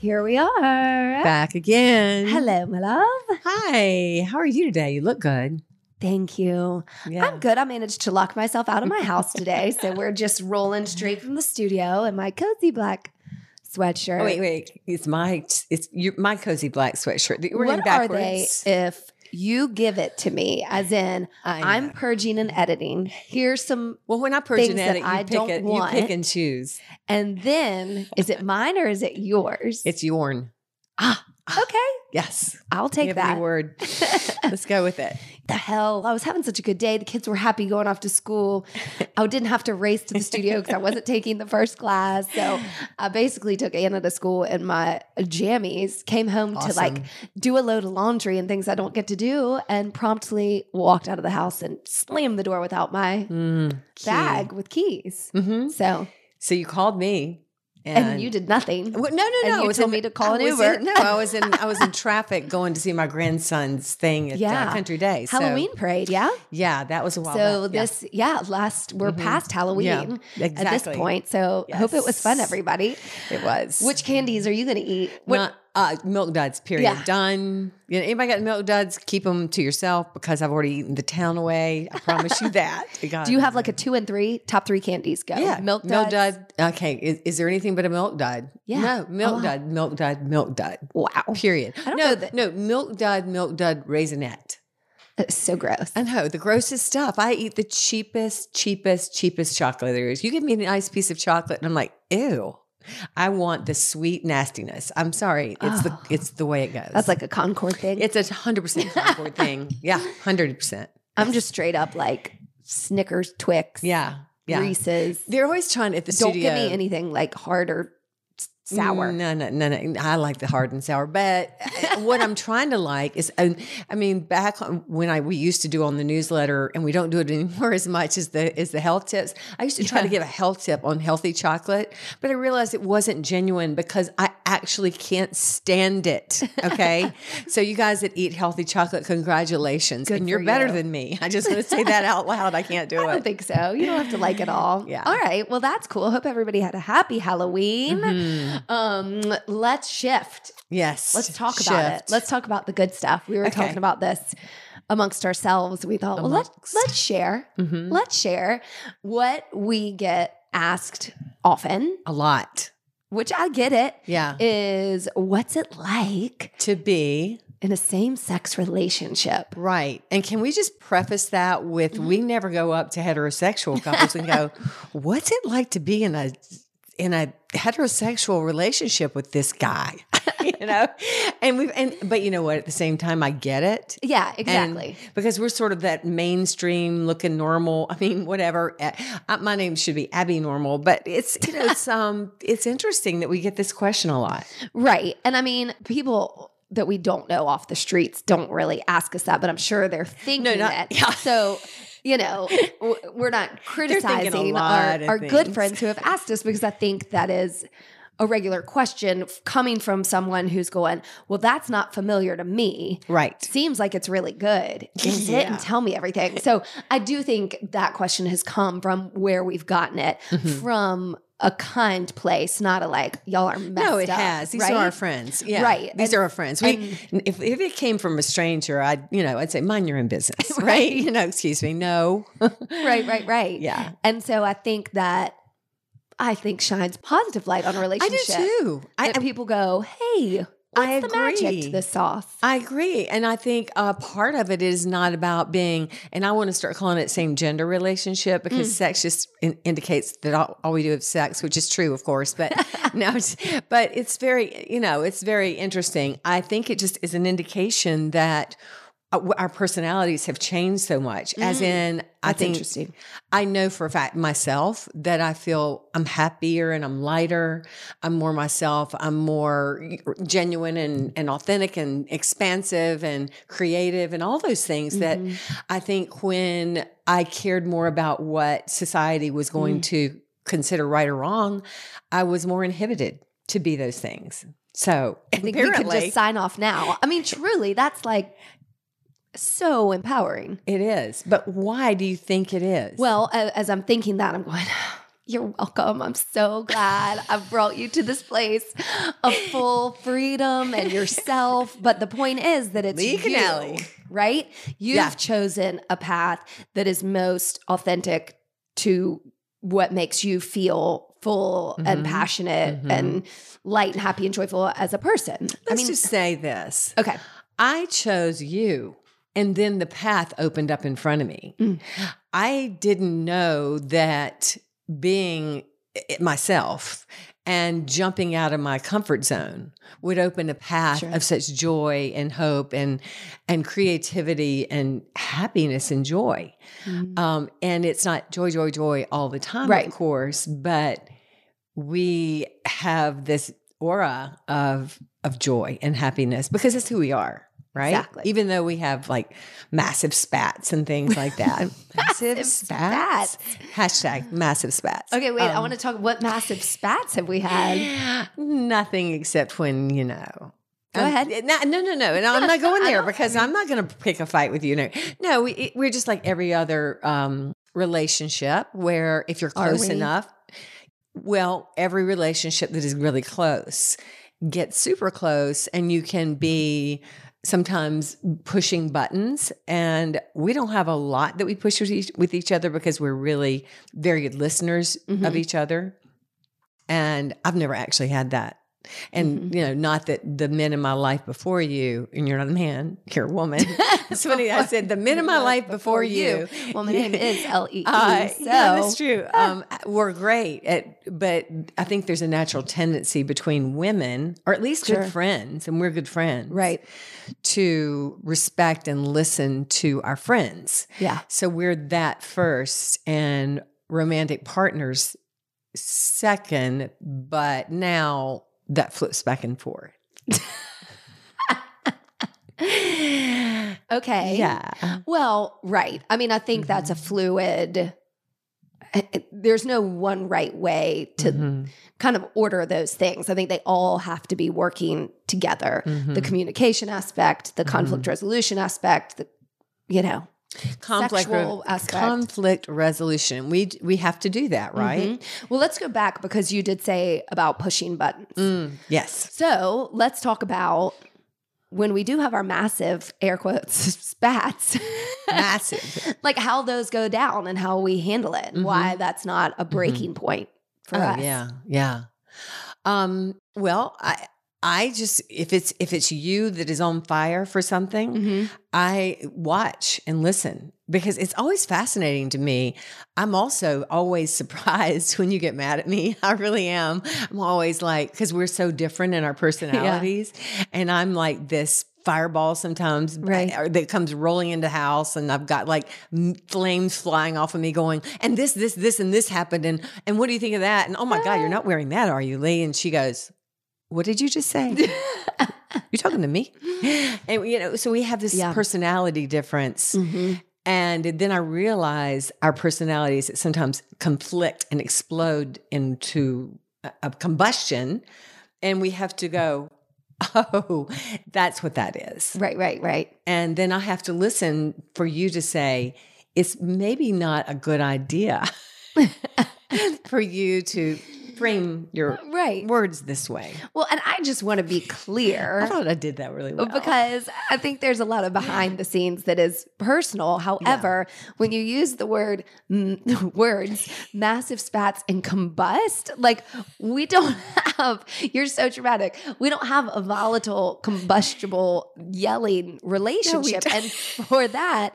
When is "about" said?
151.60-151.92, 152.46-152.66, 153.78-154.00, 245.14-245.50, 277.88-278.20, 447.30-447.58, 450.42-450.94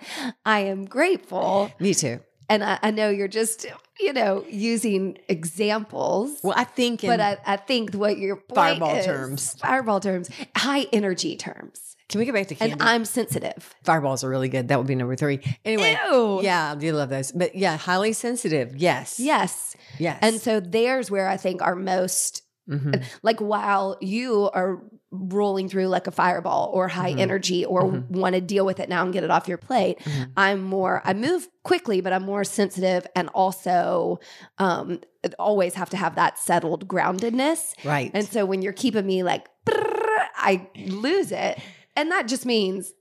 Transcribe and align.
I 0.46 0.60
am 0.60 0.86
grateful. 0.86 1.72
Me 1.80 1.94
too. 1.96 2.20
And 2.50 2.64
I, 2.64 2.80
I 2.82 2.92
know 2.92 3.10
you're 3.10 3.28
just, 3.28 3.66
you 4.00 4.14
know, 4.14 4.46
using 4.50 5.18
examples. 5.28 6.40
Well, 6.44 6.54
I 6.56 6.64
think 6.64 7.04
in 7.04 7.10
but 7.10 7.20
I, 7.20 7.38
I 7.46 7.58
think 7.58 7.94
what 7.94 8.18
your 8.18 8.36
point 8.38 8.56
Fireball 8.56 8.96
is- 8.96 9.06
terms. 9.06 9.56
fireball 9.60 10.00
terms, 10.00 10.30
high 10.56 10.86
energy 10.94 11.36
terms, 11.36 11.96
can 12.08 12.20
we 12.20 12.26
get 12.26 12.34
back 12.36 12.48
to 12.48 12.56
candy? 12.56 12.74
and 12.74 12.84
I'm 12.84 13.04
sensitive. 13.06 13.74
Fireballs 13.84 14.24
are 14.24 14.30
really 14.30 14.50
good. 14.50 14.68
That 14.68 14.78
would 14.78 14.86
be 14.88 14.96
number 14.96 15.16
three. 15.16 15.40
Anyway, 15.66 15.98
Ew. 16.12 16.40
yeah, 16.44 16.74
I 16.74 16.76
do 16.76 16.92
love 16.94 17.10
those. 17.10 17.32
But 17.32 17.56
yeah, 17.56 17.78
highly 17.78 18.14
sensitive. 18.14 18.76
Yes. 18.76 19.20
Yes, 19.20 19.76
Yes. 19.98 20.20
and 20.22 20.40
so 20.40 20.60
there's 20.60 21.10
where 21.10 21.28
I 21.28 21.38
think 21.38 21.62
our 21.64 21.76
most 21.76 22.44
Mhm. 22.70 23.04
like 23.24 23.40
while 23.40 23.98
you 24.02 24.50
are 24.54 24.82
rolling 25.12 25.70
through 25.70 25.88
like 25.88 26.08
a 26.08 26.12
fireball 26.12 26.72
or 26.74 26.88
high 26.88 27.14
Mhm. 27.14 27.20
energy 27.20 27.64
or 27.64 27.84
Mhm. 27.84 28.10
want 28.10 28.36
to 28.36 28.42
deal 28.42 28.66
with 28.66 28.80
it 28.80 28.90
now 28.90 29.04
and 29.04 29.14
get 29.14 29.24
it 29.24 29.30
off 29.32 29.48
your 29.48 29.58
plate 29.60 30.00
Mhm. 30.00 30.32
i'm 30.36 30.62
more 30.64 31.02
i 31.06 31.14
move 31.14 31.48
quickly 31.64 32.02
but 32.02 32.12
i'm 32.12 32.24
more 32.24 32.44
sensitive 32.44 33.06
and 33.16 33.30
also 33.30 34.20
um 34.58 35.00
always 35.40 35.76
have 35.76 35.90
to 35.92 35.98
have 35.98 36.16
that 36.16 36.38
settled 36.40 36.88
groundedness 36.88 37.74
right. 37.86 38.12
and 38.14 38.28
so 38.28 38.46
when 38.46 38.62
you're 38.62 38.74
keeping 38.74 39.06
me 39.06 39.24
like 39.24 39.48
i 40.38 40.68
lose 40.88 41.32
it 41.32 41.60
and 41.96 42.12
that 42.12 42.28
just 42.28 42.46
means 42.46 42.94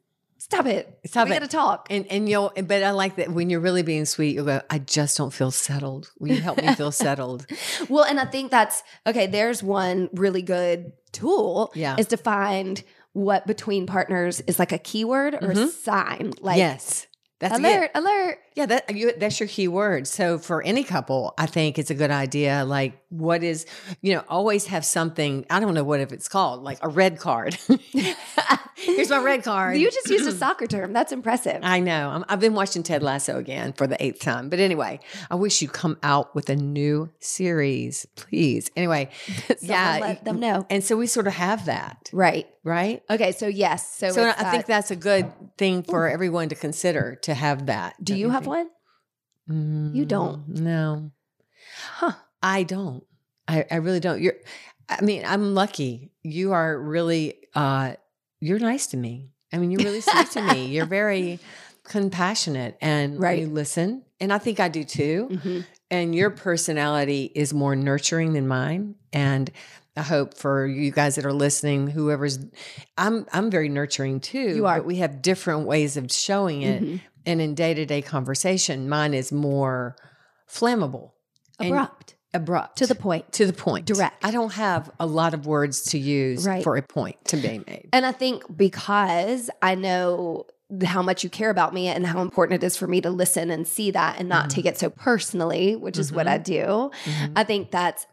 stop 0.44 0.66
it 0.66 0.98
Stop 1.06 1.26
it. 1.26 1.30
we 1.30 1.36
it. 1.36 1.40
gotta 1.40 1.50
talk 1.50 1.86
And 1.90 2.06
and 2.10 2.28
you'll 2.28 2.52
but 2.64 2.82
I 2.82 2.90
like 2.92 3.16
that 3.16 3.30
when 3.30 3.50
you're 3.50 3.60
really 3.68 3.82
being 3.82 4.04
sweet, 4.04 4.34
you'll 4.34 4.44
go, 4.46 4.60
I 4.70 4.78
just 4.78 5.16
don't 5.18 5.32
feel 5.32 5.50
settled. 5.50 6.10
Will 6.18 6.28
you 6.36 6.40
help 6.40 6.58
me 6.62 6.74
feel 6.74 6.92
settled? 7.06 7.46
well 7.88 8.04
and 8.04 8.18
i 8.20 8.24
think 8.24 8.50
that's 8.50 8.82
okay 9.06 9.26
there's 9.26 9.62
one 9.62 10.08
really 10.12 10.42
good 10.42 10.92
tool 11.12 11.72
Yeah. 11.74 11.96
is 11.98 12.06
to 12.08 12.16
find 12.16 12.82
what 13.12 13.46
between 13.46 13.86
partners 13.86 14.40
is 14.48 14.58
like 14.58 14.72
a 14.72 14.78
keyword 14.78 15.34
or 15.34 15.50
a 15.52 15.54
Mhm. 15.54 15.70
sign 15.70 16.32
like 16.40 16.58
yes. 16.58 17.06
That's 17.40 17.58
alert 17.58 17.90
it. 17.94 17.98
alert 17.98 18.38
Yeah, 18.54 18.66
that 18.66 18.94
you, 18.96 19.12
that's 19.18 19.38
your 19.40 19.48
key 19.48 19.68
word. 19.68 20.06
So 20.06 20.38
for 20.38 20.62
any 20.62 20.82
couple, 20.84 21.34
I 21.36 21.46
think 21.46 21.78
it's 21.78 21.90
a 21.90 21.94
good 21.94 22.10
idea. 22.12 22.64
Like, 22.64 22.92
what 23.10 23.42
is, 23.42 23.66
you 24.00 24.14
know, 24.14 24.22
always 24.28 24.66
have 24.66 24.84
something. 24.84 25.44
I 25.50 25.58
don't 25.60 25.74
know 25.74 25.84
what 25.84 26.00
if 26.00 26.10
it's 26.12 26.28
called, 26.28 26.62
like 26.62 26.78
a 26.80 26.88
red 26.88 27.18
card. 27.18 27.58
Here's 28.85 29.11
my 29.11 29.23
red 29.23 29.43
card. 29.43 29.76
you 29.79 29.91
just 29.91 30.09
used 30.11 30.29
a 30.29 30.33
soccer 30.45 30.67
term 30.67 30.93
that's 30.93 31.12
impressive 31.12 31.61
I 31.62 31.81
know. 31.81 32.11
I'm, 32.11 32.25
I've 32.29 32.41
been 32.41 32.55
watching 32.55 32.83
Ted 32.83 33.03
Lasso 33.03 33.38
again 33.38 33.73
for 33.73 33.87
the 33.87 34.03
eighth 34.05 34.21
time. 34.21 34.49
But 34.49 34.59
anyway, 34.61 35.00
I 35.31 35.35
wish 35.37 35.61
you'd 35.62 35.73
come 35.73 35.99
out 36.03 36.35
with 36.35 36.49
a 36.50 36.57
new 36.57 37.11
series, 37.21 38.07
please. 38.17 38.71
Anyway, 38.76 39.11
yeah. 39.61 39.99
let 40.00 40.25
them 40.25 40.41
know 40.41 40.67
And 40.71 40.83
so 40.85 40.97
we 40.97 41.07
sort 41.07 41.26
of 41.26 41.35
have 41.35 41.67
that, 41.67 42.11
right 42.12 42.47
right? 42.62 43.03
okay 43.11 43.33
so 43.33 43.47
yes 43.47 43.97
so, 43.97 44.11
So 44.11 44.29
I 44.29 44.50
think 44.50 44.67
that's 44.67 44.91
a 44.91 44.97
good 44.97 45.31
thing 45.59 45.83
for 45.83 46.09
everyone 46.09 46.49
to 46.49 46.55
consider 46.55 47.17
to 47.23 47.35
have 47.35 47.67
that. 47.67 48.03
do 48.03 48.14
you 48.17 48.31
have 48.31 48.47
one 48.47 48.71
You 49.49 50.05
don't. 50.05 50.49
Mm, 50.50 50.59
No. 50.61 51.11
huh 51.97 52.12
I 52.43 52.62
don't. 52.62 53.05
I, 53.49 53.64
I 53.71 53.76
really 53.76 54.00
don't. 54.00 54.21
You're 54.21 54.35
I 54.88 55.00
mean, 55.03 55.23
I'm 55.26 55.55
lucky. 55.55 56.11
You 56.23 56.53
are 56.53 56.79
really 56.79 57.35
uh 57.55 57.95
you're 58.41 58.59
nice 58.59 58.87
to 58.88 58.97
me. 58.97 59.31
I 59.53 59.59
mean, 59.59 59.71
you're 59.71 59.83
really 59.85 60.00
sweet 60.11 60.31
to 60.33 60.43
me. 60.43 60.67
You're 60.67 60.87
very 60.87 61.38
compassionate 61.85 62.76
and 62.81 63.21
Right. 63.21 63.41
you 63.41 63.47
listen. 63.47 64.03
And 64.21 64.33
I 64.33 64.38
think 64.38 64.59
I 64.61 64.69
do 64.69 64.85
too. 64.85 65.29
Mhm. 65.31 65.67
And 65.91 66.14
your 66.14 66.31
personality 66.31 67.31
is 67.35 67.53
more 67.55 67.76
nurturing 67.76 68.33
than 68.33 68.49
mine. 68.49 68.97
And 69.12 69.50
I 69.97 70.03
hope 70.03 70.37
for 70.37 70.67
you 70.67 70.91
guys 70.91 71.14
that 71.14 71.25
are 71.26 71.33
listening, 71.33 71.87
whoever's 71.88 72.38
I'm 72.99 73.26
I'm 73.33 73.50
very 73.50 73.69
nurturing 73.69 74.19
too. 74.21 74.57
You 74.57 74.67
are. 74.67 74.79
But 74.79 74.87
we 74.87 74.97
have 74.97 75.23
different 75.23 75.67
ways 75.67 75.97
of 75.97 76.11
showing 76.11 76.62
it. 76.62 76.83
Mhm. 76.83 77.00
And 77.26 77.41
in 77.41 77.55
day-to-day 77.55 78.03
conversation, 78.03 78.88
mine 78.88 79.14
is 79.14 79.31
more 79.33 79.97
flammable. 80.49 81.12
abrupt 81.61 82.13
abrupt 82.35 82.79
to 82.79 82.87
the 82.87 82.95
point 82.95 83.31
to 83.33 83.47
the 83.47 83.53
point 83.53 83.87
Direct. 83.87 84.25
i 84.25 84.31
don't 84.31 84.53
have 84.55 84.91
a 85.00 85.07
lot 85.07 85.33
of 85.35 85.47
words 85.47 85.83
to 85.93 85.99
use 85.99 86.47
Right. 86.47 86.62
for 86.64 86.76
a 86.76 86.83
point 86.83 87.17
to 87.26 87.37
be 87.37 87.62
made 87.67 87.88
And 87.93 88.05
I 88.05 88.12
think 88.12 88.45
because 88.57 89.50
I 89.62 89.75
know 89.76 90.47
how 90.85 91.03
much 91.03 91.23
you 91.23 91.31
care 91.31 91.50
about 91.50 91.73
me 91.73 91.88
and 91.88 92.07
how 92.07 92.21
important 92.23 92.62
it 92.62 92.67
is 92.67 92.76
for 92.76 92.87
me 92.87 93.00
to 93.03 93.11
listen 93.11 93.50
and 93.50 93.67
see 93.67 93.91
that 93.93 94.19
and 94.19 94.29
not 94.29 94.47
Mhm. 94.47 94.50
take 94.50 94.67
it 94.67 94.79
so 94.79 94.91
personally, 94.91 95.76
which 95.76 95.99
is 95.99 96.11
what. 96.12 96.26
I 96.26 96.38
do, 96.38 96.91
Mhm. 97.05 97.33
I 97.37 97.45
think 97.45 97.71
that's 97.71 98.07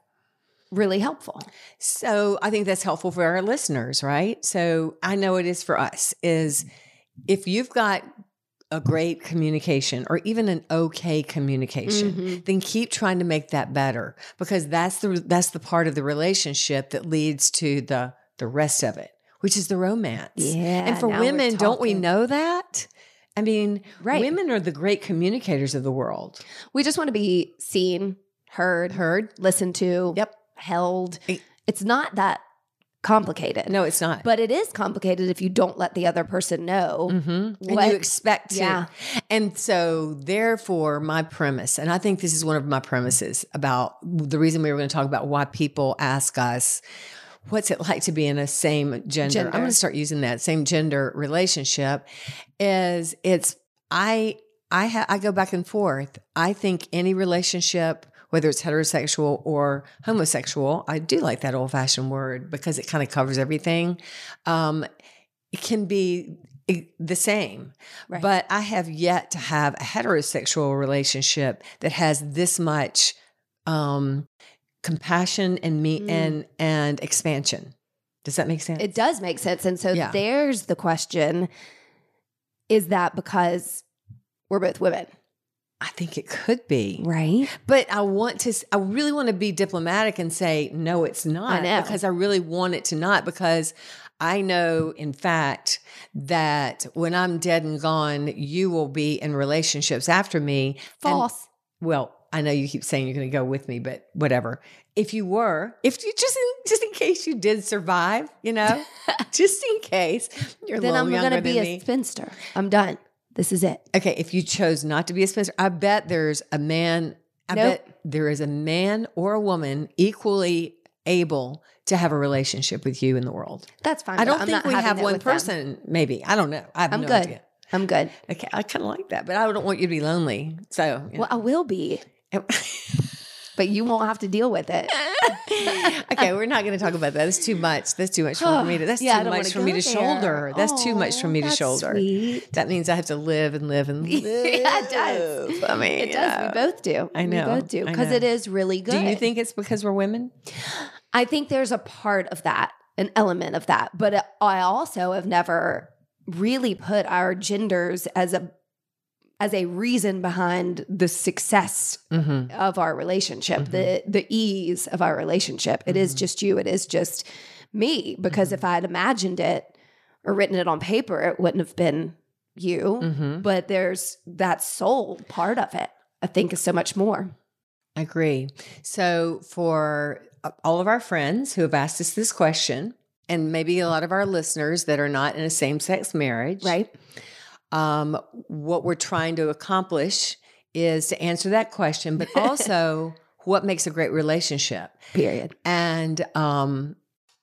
really 0.71 0.99
helpful. 0.99 1.41
so 1.79 2.37
i 2.41 2.49
think 2.49 2.65
that's 2.65 2.83
helpful 2.83 3.11
for 3.11 3.23
our 3.25 3.41
listeners 3.41 4.01
right 4.03 4.45
so 4.45 4.95
i 5.03 5.15
know 5.17 5.35
it 5.35 5.45
is 5.45 5.61
for 5.63 5.77
us 5.77 6.13
is 6.23 6.63
if 7.27 7.45
you've 7.47 7.69
got 7.69 8.03
a 8.71 8.79
great 8.79 9.21
communication 9.21 10.05
or 10.09 10.19
even 10.23 10.47
an 10.47 10.63
okay 10.71 11.21
communication 11.21 12.13
Mhm. 12.13 12.45
then 12.45 12.61
keep 12.61 12.89
trying 12.89 13.19
to 13.19 13.25
make 13.25 13.49
that 13.49 13.73
better 13.73 14.15
because 14.37 14.67
that's 14.67 14.99
the 14.99 15.21
that's 15.25 15.49
the 15.49 15.59
part 15.59 15.87
of 15.87 15.95
the 15.95 16.03
relationship 16.03 16.91
that 16.91 17.05
leads 17.05 17.51
to 17.51 17.81
the 17.81 18.13
the 18.37 18.47
rest 18.47 18.81
of 18.83 18.97
it 18.97 19.11
which 19.41 19.57
is 19.57 19.67
the 19.67 19.77
romance 19.77 20.31
Yeah. 20.37 20.85
and 20.87 20.97
for 20.97 21.07
women 21.07 21.55
don't 21.55 21.81
we 21.81 21.93
know 21.93 22.25
that 22.25 22.87
i 23.35 23.41
mean 23.41 23.81
Right. 24.01 24.21
women 24.21 24.49
are 24.49 24.59
the 24.59 24.71
great 24.71 25.01
communicators 25.01 25.75
of 25.75 25.83
the 25.83 25.91
world 25.91 26.39
We 26.73 26.83
just 26.83 26.97
want 26.97 27.09
to 27.09 27.13
be 27.13 27.53
seen, 27.59 28.15
heard, 28.51 28.93
heard 28.93 29.33
listened 29.37 29.75
to, 29.75 30.13
Yep. 30.15 30.35
held. 30.55 31.19
It- 31.27 31.41
It's 31.67 31.83
not 31.83 32.15
that 32.15 32.39
complicated. 33.01 33.69
no 33.69 33.83
it's 33.83 33.99
not 34.01 34.23
But 34.23 34.39
it 34.39 34.51
is 34.51 34.67
complicated 34.71 35.29
if 35.29 35.41
you 35.41 35.49
don't 35.49 35.77
let 35.77 35.95
the 35.95 36.05
other 36.07 36.23
person 36.23 36.65
know. 36.65 37.09
hmm 37.11 37.29
and 37.31 37.57
what- 37.59 37.87
you 37.89 37.95
expect 37.95 38.51
to 38.51 38.57
Yeah. 38.57 38.85
and 39.29 39.57
so 39.57 40.13
therefore 40.13 40.99
my 40.99 41.23
premise 41.23 41.79
and 41.79 41.91
i 41.91 41.97
think 41.97 42.19
this 42.21 42.33
is 42.33 42.45
one 42.45 42.55
of 42.57 42.65
my 42.65 42.79
premises 42.79 43.43
about 43.53 43.95
the 44.03 44.37
reason 44.37 44.61
we 44.61 44.71
were 44.71 44.77
going 44.77 44.89
to 44.89 44.93
talk 44.93 45.05
about 45.05 45.27
why 45.27 45.45
people 45.45 45.95
ask 45.99 46.37
us 46.37 46.81
what's 47.49 47.71
it 47.71 47.79
like 47.81 48.03
to 48.03 48.11
be 48.11 48.27
in 48.27 48.37
a 48.37 48.45
same 48.45 49.01
gender, 49.07 49.45
i'm 49.47 49.51
going 49.51 49.65
to 49.65 49.71
start 49.71 49.95
using 49.95 50.21
that 50.21 50.39
same 50.41 50.63
gender 50.63 51.11
relationship 51.15 52.07
is 52.59 53.15
it's 53.23 53.55
i 53.89 54.35
i 54.69 54.85
ha- 54.87 55.05
i 55.09 55.17
go 55.17 55.31
back 55.31 55.53
and 55.53 55.65
forth 55.65 56.19
i 56.35 56.53
think 56.53 56.87
any 56.93 57.13
relationship 57.15 58.05
whether 58.31 58.49
it's 58.49 58.61
heterosexual 58.63 59.41
or 59.45 59.83
homosexual 60.05 60.83
i 60.87 60.97
do 60.99 61.19
like 61.19 61.41
that 61.41 61.53
old 61.55 61.71
fashioned 61.71 62.09
word 62.11 62.49
because 62.49 62.77
it 62.79 62.87
kind 62.87 63.01
of 63.03 63.09
covers 63.09 63.37
everything 63.37 63.97
um 64.45 64.83
it 65.51 65.61
can 65.61 65.85
be 65.85 66.37
the 66.99 67.15
same 67.15 67.73
Right. 68.09 68.21
but 68.21 68.45
i 68.49 68.61
have 68.61 68.89
yet 68.89 69.31
to 69.31 69.37
have 69.37 69.73
a 69.75 69.83
heterosexual 69.83 70.77
relationship 70.79 71.63
that 71.81 71.91
has 71.91 72.21
this 72.33 72.59
much 72.59 73.13
um 73.67 74.27
compassion 74.83 75.59
and 75.61 75.83
me 75.83 75.99
Mm. 75.99 76.09
and 76.09 76.45
and 76.57 76.99
expansion 77.03 77.75
does 78.23 78.35
that 78.37 78.47
make 78.47 78.61
sense 78.61 78.81
It 78.81 78.93
does 78.95 79.19
make 79.21 79.39
sense. 79.39 79.65
And 79.65 79.79
so 79.79 79.91
Yeah. 79.93 80.11
there's 80.11 80.63
the 80.67 80.75
question 80.75 81.49
is 82.69 82.87
that 82.87 83.15
because 83.15 83.83
we're 84.49 84.59
both 84.59 84.79
women? 84.79 85.07
I 85.81 85.87
think 85.89 86.17
it 86.17 86.27
could 86.29 86.65
be 86.67 87.01
Right. 87.03 87.49
But 87.67 87.91
I 87.91 88.01
want 88.01 88.39
to, 88.41 88.53
I 88.71 88.77
really 88.77 89.11
want 89.11 89.27
to 89.27 89.33
be 89.33 89.51
diplomatic 89.51 90.19
and 90.19 90.31
say, 90.31 90.69
no, 90.73 91.03
it's 91.03 91.25
not. 91.25 91.63
know. 91.63 91.81
Because 91.81 92.03
I 92.03 92.07
really 92.09 92.39
want 92.39 92.75
it 92.75 92.85
to 92.85 92.95
not, 92.95 93.25
because 93.25 93.73
I 94.19 94.41
know, 94.41 94.93
in 94.95 95.13
fact, 95.13 95.79
that 96.13 96.85
when 96.93 97.15
I'm 97.15 97.39
dead 97.39 97.63
and 97.63 97.81
gone, 97.81 98.27
you 98.27 98.69
will 98.69 98.87
be 98.87 99.15
in 99.15 99.35
relationships 99.35 100.07
after 100.07 100.39
me. 100.39 100.77
And- 101.03 101.11
False. 101.11 101.47
well, 101.81 102.15
I 102.31 102.41
know 102.41 102.51
you 102.51 102.67
keep 102.67 102.83
saying 102.83 103.07
you're 103.07 103.15
going 103.15 103.29
to 103.29 103.37
go 103.37 103.43
with 103.43 103.67
me, 103.67 103.79
but 103.79 104.07
whatever. 104.13 104.61
If 104.95 105.13
you 105.13 105.25
were, 105.25 105.75
if 105.83 106.03
you 106.03 106.13
just 106.17 106.37
in, 106.37 106.49
just 106.67 106.83
in 106.83 106.91
case 106.91 107.25
you 107.27 107.35
did 107.35 107.63
survive, 107.63 108.29
you 108.43 108.53
know, 108.53 108.83
just 109.31 109.63
in 109.63 109.79
case 109.81 110.29
you're 110.67 110.79
then 110.79 110.95
I'm 110.95 111.09
going 111.09 111.31
to 111.31 111.41
be 111.41 111.57
a 111.59 111.63
me. 111.63 111.79
spinster. 111.79 112.31
I'm 112.55 112.69
done. 112.69 112.97
This 113.35 113.51
is 113.51 113.63
it. 113.63 113.81
Okay, 113.95 114.13
if 114.17 114.33
you 114.33 114.41
chose 114.41 114.83
not 114.83 115.07
to 115.07 115.13
be 115.13 115.23
a 115.23 115.27
spinster, 115.27 115.53
I 115.57 115.69
bet 115.69 116.07
there's 116.09 116.41
a 116.51 116.59
man, 116.59 117.15
I 117.47 117.55
Nope. 117.55 117.85
bet 117.85 117.99
there 118.03 118.29
is 118.29 118.41
a 118.41 118.47
man 118.47 119.07
or 119.15 119.33
a 119.33 119.39
woman 119.39 119.89
equally 119.97 120.75
able 121.05 121.63
to 121.85 121.97
have 121.97 122.11
a 122.11 122.17
relationship 122.17 122.83
with 122.85 123.01
you 123.01 123.17
in 123.17 123.23
the 123.25 123.31
world. 123.31 123.65
That's 123.83 124.03
fine. 124.03 124.19
I 124.19 124.25
don't 124.25 124.41
I'm 124.41 124.47
think 124.47 124.63
we 124.65 124.73
have 124.73 124.97
one 125.01 125.13
with 125.13 125.23
them. 125.23 125.33
person, 125.33 125.77
maybe. 125.87 126.23
I 126.25 126.35
don't 126.35 126.49
know. 126.49 126.63
I 126.75 126.81
have 126.83 126.93
I'm 126.93 127.01
no 127.01 127.07
good. 127.07 127.21
idea. 127.23 127.41
I'm 127.73 127.85
good. 127.87 128.11
Okay, 128.29 128.47
I 128.51 128.63
kind 128.63 128.83
of 128.83 128.89
like 128.89 129.09
that, 129.09 129.25
but 129.25 129.35
I 129.37 129.51
don't 129.51 129.63
want 129.65 129.79
you 129.79 129.87
to 129.87 129.89
be 129.91 130.01
lonely. 130.01 130.57
So, 130.71 131.07
you 131.11 131.19
Well, 131.19 131.27
I 131.31 131.35
will 131.37 131.63
be, 131.63 132.01
know. 132.33 132.45
but 133.61 133.69
you 133.69 133.85
won't 133.85 134.07
have 134.07 134.17
to 134.17 134.27
deal 134.27 134.49
with 134.49 134.71
it. 134.71 134.89
okay, 136.11 136.33
we're 136.33 136.47
not 136.47 136.63
going 136.63 136.75
to 136.75 136.83
talk 136.83 136.95
about 136.95 137.13
that. 137.13 137.25
That's 137.25 137.45
too 137.45 137.55
much. 137.55 137.93
That's 137.93 138.09
too 138.09 138.23
much 138.23 138.39
for 138.39 138.63
me 138.63 138.79
to. 138.79 138.87
That's 138.87 139.01
Yeah, 139.03 139.21
too 139.21 139.29
much 139.29 139.53
for 139.53 139.61
me 139.61 139.73
to 139.73 139.81
there. 139.87 139.93
shoulder. 139.93 140.51
That's 140.57 140.83
too 140.83 140.95
much 140.95 141.21
for 141.21 141.27
Oh, 141.27 141.29
me 141.29 141.41
to 141.43 141.51
shoulder. 141.51 141.91
sweet. 141.91 142.51
That 142.53 142.67
means 142.67 142.89
I 142.89 142.95
have 142.95 143.05
to 143.05 143.15
live 143.15 143.53
and 143.53 143.67
live 143.67 143.87
and 143.89 144.01
live. 144.01 144.23
Yeah, 144.23 144.79
it 144.79 144.89
does. 144.89 145.63
I 145.69 145.75
mean, 145.75 145.91
It 146.09 146.11
does. 146.13 146.47
We 146.55 146.59
both 146.59 146.81
do. 146.81 147.11
I 147.13 147.27
know. 147.27 147.47
We 147.47 147.59
both 147.59 147.67
do 147.69 147.85
because 147.85 148.11
it 148.11 148.23
is 148.23 148.47
really 148.47 148.81
good. 148.81 148.93
Do 148.93 149.01
you 149.07 149.15
think 149.15 149.37
it's 149.37 149.53
because 149.53 149.83
we're 149.83 149.91
women? 149.93 150.31
I 151.13 151.25
think 151.25 151.49
there's 151.49 151.71
a 151.71 151.77
part 151.77 152.29
of 152.29 152.41
that, 152.41 152.71
an 152.97 153.11
element 153.15 153.55
of 153.55 153.67
that, 153.67 153.95
but 153.95 154.25
I 154.41 154.61
also 154.61 155.11
have 155.11 155.27
never 155.27 155.89
really 156.25 156.73
put 156.73 157.05
our 157.05 157.35
genders 157.35 158.07
as 158.15 158.33
a 158.33 158.49
as 159.41 159.53
a 159.53 159.65
reason 159.65 160.21
behind 160.21 160.85
the 160.87 161.07
success 161.07 161.97
Mm-hmm. 162.11 162.51
of 162.59 162.77
our 162.77 162.93
relationship, 162.95 163.65
the 163.69 164.03
the 164.07 164.25
ease 164.29 164.87
of 164.87 165.01
our 165.01 165.15
relationship. 165.15 165.83
It 165.85 165.95
is 165.97 166.13
just 166.13 166.41
you. 166.41 166.57
It 166.57 166.67
is 166.67 166.85
just 166.85 167.27
me. 167.73 168.15
Because 168.19 168.51
if 168.51 168.63
I 168.63 168.73
had 168.75 168.83
imagined 168.85 169.39
it 169.39 169.63
or 170.25 170.33
written 170.33 170.55
it 170.57 170.67
on 170.67 170.79
paper, 170.79 171.21
it 171.21 171.39
wouldn't 171.39 171.65
have 171.65 171.75
been 171.75 172.15
you. 172.55 172.99
Mm-hmm. 173.01 173.41
But 173.41 173.67
there's 173.67 174.17
that 174.27 174.61
soul 174.61 175.19
part 175.29 175.57
of 175.57 175.73
it. 175.73 175.89
I 176.21 176.27
think 176.27 176.53
is 176.53 176.61
so 176.61 176.73
much 176.73 176.95
more. 176.95 177.31
I 177.95 178.01
agree. 178.01 178.49
So, 178.83 179.41
for 179.49 180.21
uh, 180.43 180.51
all 180.63 180.79
of 180.79 180.87
our 180.87 180.99
friends 180.99 181.53
who 181.55 181.61
have 181.63 181.73
asked 181.73 181.99
us 182.01 182.13
this 182.13 182.31
question, 182.31 182.93
and 183.27 183.51
maybe 183.51 183.79
a 183.79 183.87
lot 183.87 184.03
of 184.03 184.11
our 184.11 184.25
listeners 184.25 184.83
that 184.85 184.99
are 184.99 185.09
not 185.09 185.35
in 185.35 185.43
a 185.43 185.49
same 185.49 185.79
sex 185.79 186.13
marriage, 186.13 186.63
Right. 186.63 186.93
Um, 187.71 188.17
what 188.47 188.83
we're 188.83 188.95
trying 188.95 189.35
to 189.37 189.49
accomplish 189.49 190.37
is 190.73 191.07
to 191.07 191.21
answer 191.21 191.49
that 191.49 191.71
question, 191.71 192.17
but 192.17 192.27
also 192.35 193.13
what 193.43 193.65
makes 193.65 193.87
a 193.87 193.89
great 193.91 194.11
relationship. 194.11 194.91
Period. 195.13 195.55
And 195.65 196.23
um, 196.35 196.95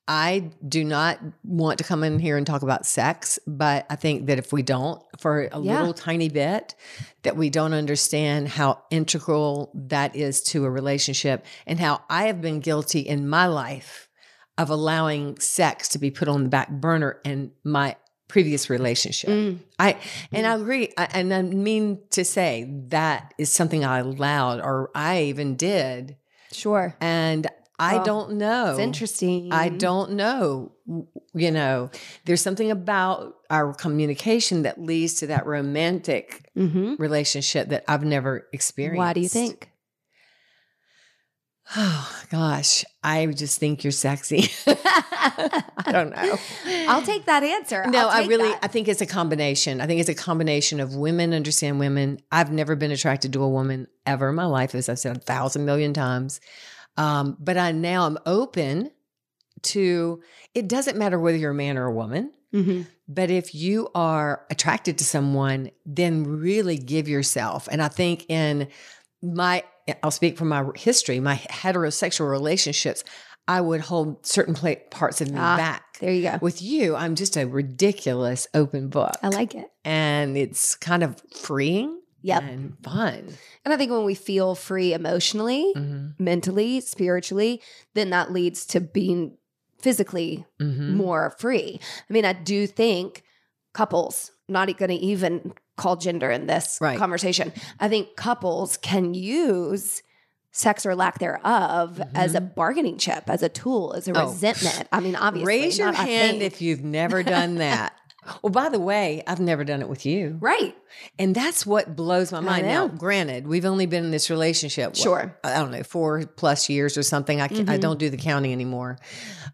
I 0.06 0.50
do 0.66 0.84
not 0.84 1.18
want 1.44 1.78
to 1.78 1.84
come 1.84 2.02
in 2.04 2.18
here 2.18 2.38
and 2.38 2.46
talk 2.46 2.62
about 2.62 2.86
sex, 2.86 3.38
but 3.46 3.84
I 3.90 3.96
think 3.96 4.26
that 4.26 4.38
if 4.38 4.52
we 4.52 4.62
don't, 4.62 5.02
for 5.18 5.48
a 5.52 5.60
Yeah. 5.60 5.78
little 5.80 5.92
tiny 5.92 6.28
bit, 6.30 6.74
that 7.24 7.36
we 7.36 7.50
don't 7.50 7.74
understand 7.74 8.48
how 8.48 8.82
integral 8.90 9.70
that 9.74 10.16
is 10.16 10.40
to 10.44 10.64
a 10.64 10.70
relationship 10.70 11.44
and 11.66 11.78
how 11.78 12.00
I 12.08 12.28
have 12.28 12.40
been 12.40 12.60
guilty 12.60 13.00
in 13.00 13.28
my 13.28 13.46
life 13.46 14.08
of 14.56 14.70
allowing 14.70 15.38
sex 15.38 15.88
to 15.90 15.98
be 15.98 16.10
put 16.10 16.26
on 16.28 16.42
the 16.44 16.48
back 16.48 16.70
burner 16.70 17.20
and 17.24 17.50
my 17.62 17.96
previous 18.28 18.70
relationship. 18.70 19.30
Mm. 19.30 19.58
I 19.78 19.96
and 20.32 20.46
I 20.46 20.54
agree, 20.54 20.92
I, 20.96 21.08
and 21.12 21.32
I 21.34 21.42
mean 21.42 22.00
to 22.10 22.24
say 22.24 22.70
that 22.88 23.34
is 23.38 23.50
something 23.50 23.84
I 23.84 23.98
allowed, 24.00 24.60
or 24.60 24.90
I 24.94 25.22
even 25.24 25.56
did, 25.56 26.16
Sure. 26.52 26.96
and 27.00 27.46
I 27.78 27.98
Oh, 27.98 28.04
don't 28.04 28.32
know. 28.32 28.70
It's 28.70 28.78
interesting. 28.80 29.52
I 29.52 29.68
don't 29.68 30.12
know. 30.12 30.72
You 31.34 31.50
know, 31.52 31.90
there's 32.24 32.42
something 32.42 32.70
about 32.70 33.36
our 33.50 33.72
communication 33.72 34.62
that 34.62 34.80
leads 34.80 35.14
to 35.14 35.28
that 35.28 35.46
romantic 35.46 36.50
hmm 36.54 36.94
relationship 36.98 37.68
that 37.68 37.84
I've 37.86 38.04
never 38.04 38.48
experienced. 38.52 38.98
Why 38.98 39.12
do 39.12 39.20
you 39.20 39.28
think? 39.28 39.67
Oh 41.76 42.22
gosh, 42.30 42.84
I 43.02 43.26
just 43.26 43.58
think 43.58 43.84
you're 43.84 43.90
sexy. 43.90 44.50
I 44.66 45.62
don't 45.90 46.10
know. 46.10 46.38
I'll 46.88 47.02
take 47.02 47.26
that 47.26 47.42
answer. 47.42 47.86
No, 47.86 48.08
I 48.08 48.26
really 48.26 48.48
that. 48.50 48.60
I 48.64 48.66
think 48.68 48.88
it's 48.88 49.00
a 49.00 49.06
combination. 49.06 49.80
I 49.80 49.86
think 49.86 50.00
it's 50.00 50.08
a 50.08 50.14
combination 50.14 50.80
of 50.80 50.94
women 50.94 51.32
understand 51.32 51.78
women. 51.78 52.20
I've 52.32 52.52
never 52.52 52.76
been 52.76 52.90
attracted 52.90 53.32
to 53.34 53.42
a 53.42 53.48
woman 53.48 53.86
ever 54.06 54.28
in 54.30 54.34
my 54.34 54.46
life, 54.46 54.74
as 54.74 54.88
I've 54.88 54.98
said 54.98 55.16
a 55.16 55.20
thousand 55.20 55.64
million 55.64 55.92
times. 55.92 56.40
Um, 56.96 57.36
but 57.38 57.56
I 57.56 57.72
now 57.72 58.06
I'm 58.06 58.18
open 58.26 58.90
to 59.62 60.22
it 60.54 60.68
doesn't 60.68 60.96
matter 60.96 61.18
whether 61.18 61.36
you're 61.36 61.50
a 61.52 61.54
man 61.54 61.76
or 61.76 61.86
a 61.86 61.92
woman. 61.92 62.32
Mhm. 62.54 62.86
But 63.06 63.30
if 63.30 63.54
you 63.54 63.88
are 63.94 64.44
attracted 64.50 64.98
to 64.98 65.04
someone, 65.04 65.70
then 65.84 66.24
really 66.24 66.78
give 66.78 67.08
yourself. 67.08 67.68
And 67.70 67.82
I 67.82 67.88
think 67.88 68.24
in 68.28 68.68
my, 69.22 69.64
I'll 70.02 70.10
speak 70.10 70.36
from 70.38 70.48
my 70.48 70.64
history, 70.76 71.20
my 71.20 71.36
heterosexual 71.36 72.30
relationships, 72.30 73.04
I 73.46 73.60
would 73.60 73.80
hold 73.80 74.26
certain 74.26 74.54
pla 74.54 74.74
parts 74.90 75.20
of 75.20 75.30
me 75.30 75.38
Ah, 75.38 75.56
back. 75.56 75.98
There 76.00 76.12
you 76.12 76.22
go. 76.22 76.38
With 76.42 76.60
you, 76.60 76.94
I'm 76.96 77.14
just 77.14 77.36
a 77.36 77.46
ridiculous 77.46 78.46
open 78.54 78.88
book. 78.88 79.16
I 79.22 79.28
like 79.28 79.54
it. 79.54 79.66
and 79.84 80.36
it's 80.36 80.74
kind 80.74 81.02
of 81.02 81.22
freeing 81.34 82.00
Yep. 82.22 82.42
and 82.42 82.76
fun. 82.82 83.28
And 83.64 83.72
I 83.72 83.76
think 83.78 83.90
when 83.90 84.04
we 84.04 84.14
feel 84.14 84.54
free 84.54 84.92
emotionally, 84.92 85.72
Mhm. 85.74 86.14
mentally, 86.18 86.80
spiritually, 86.80 87.62
then 87.94 88.10
that 88.10 88.32
leads 88.32 88.66
to 88.66 88.80
being 88.80 89.38
physically 89.80 90.44
Mhm. 90.60 90.94
more 90.94 91.34
free. 91.38 91.80
I 92.08 92.12
mean, 92.12 92.24
I 92.26 92.32
do 92.34 92.66
think 92.66 93.22
couples, 93.72 94.32
not 94.48 94.66
going 94.78 94.88
to 94.90 94.94
even 94.96 95.52
call 95.76 95.96
gender 95.96 96.30
in 96.30 96.46
this 96.46 96.78
Right. 96.80 96.98
conversation, 96.98 97.52
I 97.78 97.88
think 97.88 98.16
couples 98.16 98.76
can 98.78 99.14
use 99.14 100.02
sex 100.50 100.84
or 100.86 100.94
lack 100.96 101.18
thereof 101.20 102.00
as 102.14 102.34
a 102.34 102.40
bargaining 102.40 102.98
chip, 102.98 103.24
as 103.28 103.42
a 103.42 103.48
tool, 103.48 103.92
as 103.92 104.08
a 104.08 104.12
Mm-hmm. 104.12 104.20
Oh. 104.26 104.30
resentment. 104.30 104.88
I 104.90 105.00
mean, 105.00 105.14
obviously. 105.14 105.46
Raise 105.46 105.78
your 105.78 105.92
hand 105.92 106.42
if 106.42 106.60
you've 106.62 106.82
never 106.82 107.22
done 107.22 107.56
that. 107.56 107.92
well, 108.42 108.50
by 108.50 108.68
the 108.68 108.78
way, 108.78 109.22
I've 109.26 109.40
never 109.40 109.64
done 109.64 109.80
it 109.80 109.88
with 109.88 110.06
you. 110.06 110.38
Right. 110.40 110.76
And 111.18 111.34
that's 111.34 111.66
what 111.66 111.94
blows 111.94 112.32
my 112.32 112.40
mind. 112.40 112.66
Now, 112.66 112.88
granted, 112.88 113.46
we've 113.46 113.64
only 113.64 113.86
been 113.86 114.04
in 114.04 114.10
this 114.10 114.30
relationship, 114.30 114.90
what, 114.90 114.96
Sure. 114.96 115.38
I 115.44 115.54
don't 115.54 115.70
know, 115.70 115.82
four 115.82 116.24
plus 116.26 116.68
years 116.68 116.96
or 116.96 117.02
something. 117.02 117.40
I, 117.40 117.48
can, 117.48 117.68
I 117.68 117.76
don't 117.76 117.98
do 117.98 118.10
the 118.10 118.16
counting 118.16 118.52
anymore. 118.52 118.98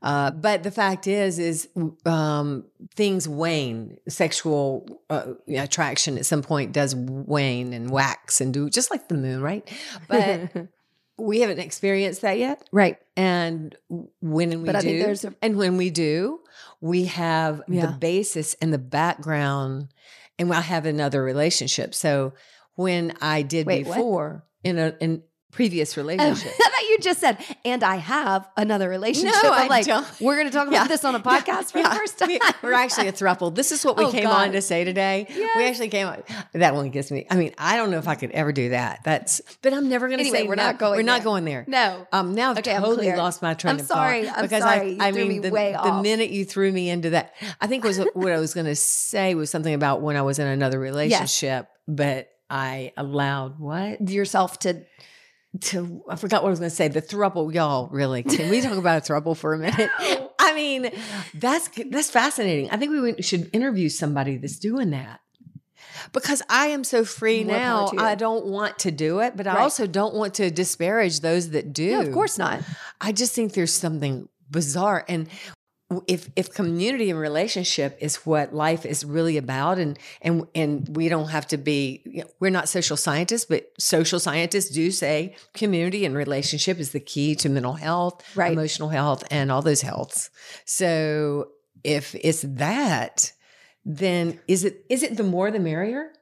Uh, 0.03 0.31
but 0.31 0.63
the 0.63 0.71
fact 0.71 1.07
is, 1.07 1.39
is 1.39 1.69
um, 2.07 2.65
things 2.95 3.29
wane. 3.29 3.99
Sexual 4.09 4.87
uh, 5.11 5.33
attraction 5.49 6.19
at 6.19 6.27
some 6.27 6.43
point 6.43 6.73
does 6.73 6.95
wane 6.95 7.73
and 7.73 7.91
wax 7.91 8.41
and 8.41 8.53
do 8.53 8.71
just 8.71 8.91
like 8.91 9.09
the 9.09 9.17
moon, 9.17 9.43
right? 9.43 9.69
But 10.09 10.51
we 11.17 11.41
haven't 11.41 11.61
experienced 11.61 12.23
that 12.23 12.39
yet. 12.39 12.67
right. 12.73 12.99
And 13.17 13.77
when 14.21 14.63
we 14.63 14.67
But 14.71 14.81
do, 14.83 15.15
a- 15.25 15.35
and 15.43 15.57
when 15.57 15.77
we 15.77 15.91
do, 15.91 16.41
we 16.81 17.05
have 17.07 17.63
Yeah. 17.69 17.87
the 17.87 17.93
basis 17.93 18.57
and 18.61 18.73
the 18.73 18.79
background, 18.79 19.89
and 20.39 20.53
I 20.53 20.61
have 20.61 20.87
another 20.87 21.23
relationship. 21.23 21.95
So 21.95 22.33
when 22.75 23.15
I 23.21 23.43
did 23.43 23.67
Wait, 23.67 23.87
what? 23.87 23.95
before 23.97 24.45
in 24.65 24.79
a 24.79 24.97
in 25.01 25.23
previous 25.55 25.97
Oh, 25.97 26.03
relationship, 26.03 26.53
I 26.61 26.69
thought 26.71 26.89
you 26.91 26.99
just 27.01 27.21
said, 27.21 27.39
and 27.65 27.83
I 27.83 27.97
have 27.97 28.49
another 28.57 28.89
relationship. 28.89 29.35
No, 29.43 29.53
I'm 29.53 29.63
I 29.63 29.67
like, 29.69 29.87
don't. 29.87 30.07
we're 30.21 30.35
going 30.37 30.49
to 30.49 30.53
talk 30.53 30.67
about 30.69 30.77
Yeah. 30.83 30.89
this 30.89 31.05
on 31.05 31.15
a 31.15 31.21
podcast 31.21 31.73
for 31.73 31.79
Yeah. 31.79 31.89
the 31.91 31.95
first 31.95 32.19
time. 32.19 32.29
We, 32.29 32.41
are 32.69 32.73
actually 32.73 33.09
a 33.09 33.13
throuple. 33.13 33.55
This 33.55 33.71
is 33.73 33.85
what 33.85 33.97
we 33.97 34.05
Oh, 34.05 34.11
came 34.11 34.25
God. 34.25 34.49
on 34.49 34.53
to 34.53 34.61
say 34.61 34.85
today. 34.85 35.27
We 35.57 35.65
actually 35.65 35.89
came 35.89 36.07
on. 36.09 36.23
That 36.53 36.75
one 36.75 36.91
gets 36.91 37.11
me. 37.11 37.27
I 37.31 37.37
mean, 37.37 37.55
I 37.57 37.77
don't 37.77 37.91
know 37.91 37.99
if 37.99 38.09
I 38.09 38.15
could 38.17 38.33
ever 38.33 38.53
do 38.53 38.71
that. 38.71 39.01
That's. 39.05 39.41
But 39.63 39.73
I'm 39.73 39.89
never 39.89 40.09
going 40.09 40.19
to 40.19 40.25
Anyway, 40.25 40.39
say 40.43 40.47
we're 40.49 40.57
no. 40.57 40.65
not 40.65 40.79
going 40.79 40.97
We're 40.97 41.03
not 41.03 41.19
there. 41.19 41.25
going 41.25 41.45
there. 41.45 41.65
No. 41.69 42.07
Um, 42.13 42.35
now 42.35 42.51
I've 42.51 42.59
Okay, 42.59 42.77
totally 42.77 43.13
lost 43.15 43.41
my 43.43 43.55
train 43.55 43.75
I'm 43.75 43.81
of 43.81 43.87
sorry. 43.87 44.25
thought 44.27 44.37
I'm 44.39 44.43
because 44.43 44.63
sorry. 44.63 44.99
I, 45.01 45.09
I 45.09 45.13
mean, 45.13 45.29
me 45.29 45.39
the, 45.39 45.51
the 45.51 46.01
minute 46.03 46.31
you 46.31 46.45
threw 46.45 46.71
me 46.73 46.91
into 46.91 47.11
that, 47.11 47.35
I 47.61 47.67
think 47.69 47.85
was 47.85 47.99
what 48.15 48.33
I 48.33 48.39
was 48.39 48.55
going 48.55 48.67
to 48.67 48.75
say 48.77 49.35
was 49.35 49.51
something 49.51 49.73
about 49.75 50.01
when 50.03 50.17
I 50.17 50.23
was 50.23 50.39
in 50.39 50.47
another 50.47 50.79
relationship, 50.81 51.69
but 51.87 52.31
I 52.51 52.93
allowed 52.97 53.59
what 53.59 54.09
Yourself 54.11 54.59
to 54.61 54.83
to 55.61 56.03
I 56.09 56.17
forgot 56.17 56.43
what 56.43 56.49
I 56.49 56.51
was 56.51 56.61
going 56.61 56.71
to 56.71 56.77
say. 56.77 56.89
The 56.89 57.03
throuple, 57.03 57.53
y'all. 57.53 57.89
Really, 57.89 58.23
can 58.23 58.51
we 58.51 58.61
talk 58.61 58.77
about 58.77 59.09
a 59.09 59.13
throuple 59.13 59.37
for 59.37 59.55
a 59.55 59.59
minute? 59.59 59.91
I 60.39 60.55
mean, 60.55 60.91
that's 61.35 61.69
that's 61.91 62.11
fascinating. 62.11 62.71
I 62.71 62.77
think 62.77 62.91
we 62.91 63.23
should 63.23 63.51
interview 63.53 63.89
somebody 63.89 64.37
that's 64.37 64.59
doing 64.59 64.91
that. 64.91 65.21
Because 66.13 66.43
I 66.49 66.67
am 66.67 66.85
so 66.85 67.05
free 67.05 67.45
More 67.45 67.57
now. 67.57 67.91
I 67.97 68.15
don't 68.15 68.47
want 68.47 68.81
to 68.81 68.91
do 68.91 69.21
it, 69.21 69.37
but 69.37 69.47
I 69.47 69.61
also 69.61 69.87
don't 69.87 70.15
want 70.15 70.35
to 70.35 70.51
disparage 70.51 71.21
those 71.21 71.51
that 71.51 71.73
do. 71.73 71.93
No, 71.93 72.01
of 72.01 72.13
course 72.13 72.37
not. 72.39 72.63
I 73.01 73.13
just 73.13 73.35
think 73.35 73.55
there's 73.55 73.73
something 73.73 74.29
bizarre. 74.51 75.05
And 75.09 75.29
if 76.07 76.31
if 76.37 76.53
community 76.53 77.11
and 77.11 77.19
relationship 77.19 77.97
is 78.01 78.17
what 78.27 78.55
life 78.55 78.85
is 78.87 79.05
really 79.05 79.37
about, 79.37 79.79
and 79.79 79.99
and 80.23 80.47
and 80.55 80.97
we 80.97 81.09
don't 81.09 81.29
have 81.29 81.47
to 81.49 81.57
be, 81.57 82.03
you 82.05 82.21
know, 82.23 82.29
we're 82.41 82.51
not 82.51 82.69
social 82.69 82.97
scientists, 82.97 83.45
but 83.45 83.71
social 83.79 84.19
scientists 84.21 84.71
do 84.71 84.91
say 84.91 85.37
community 85.55 86.05
and 86.05 86.15
relationship 86.17 86.79
is 86.79 86.91
the 86.93 87.01
key 87.01 87.35
to 87.37 87.49
mental 87.49 87.75
health, 87.75 88.23
Right. 88.35 88.53
emotional 88.53 88.89
health, 88.89 89.25
and 89.31 89.51
all 89.53 89.63
those 89.63 89.83
healths. 89.83 90.31
So 90.65 91.49
if 91.83 92.15
it's 92.15 92.43
that, 92.43 93.33
then 93.85 94.41
is 94.49 94.65
it 94.65 94.85
is 94.89 95.03
it 95.03 95.17
the 95.17 95.23
more 95.25 95.51
the 95.51 95.61
merrier? 95.61 96.13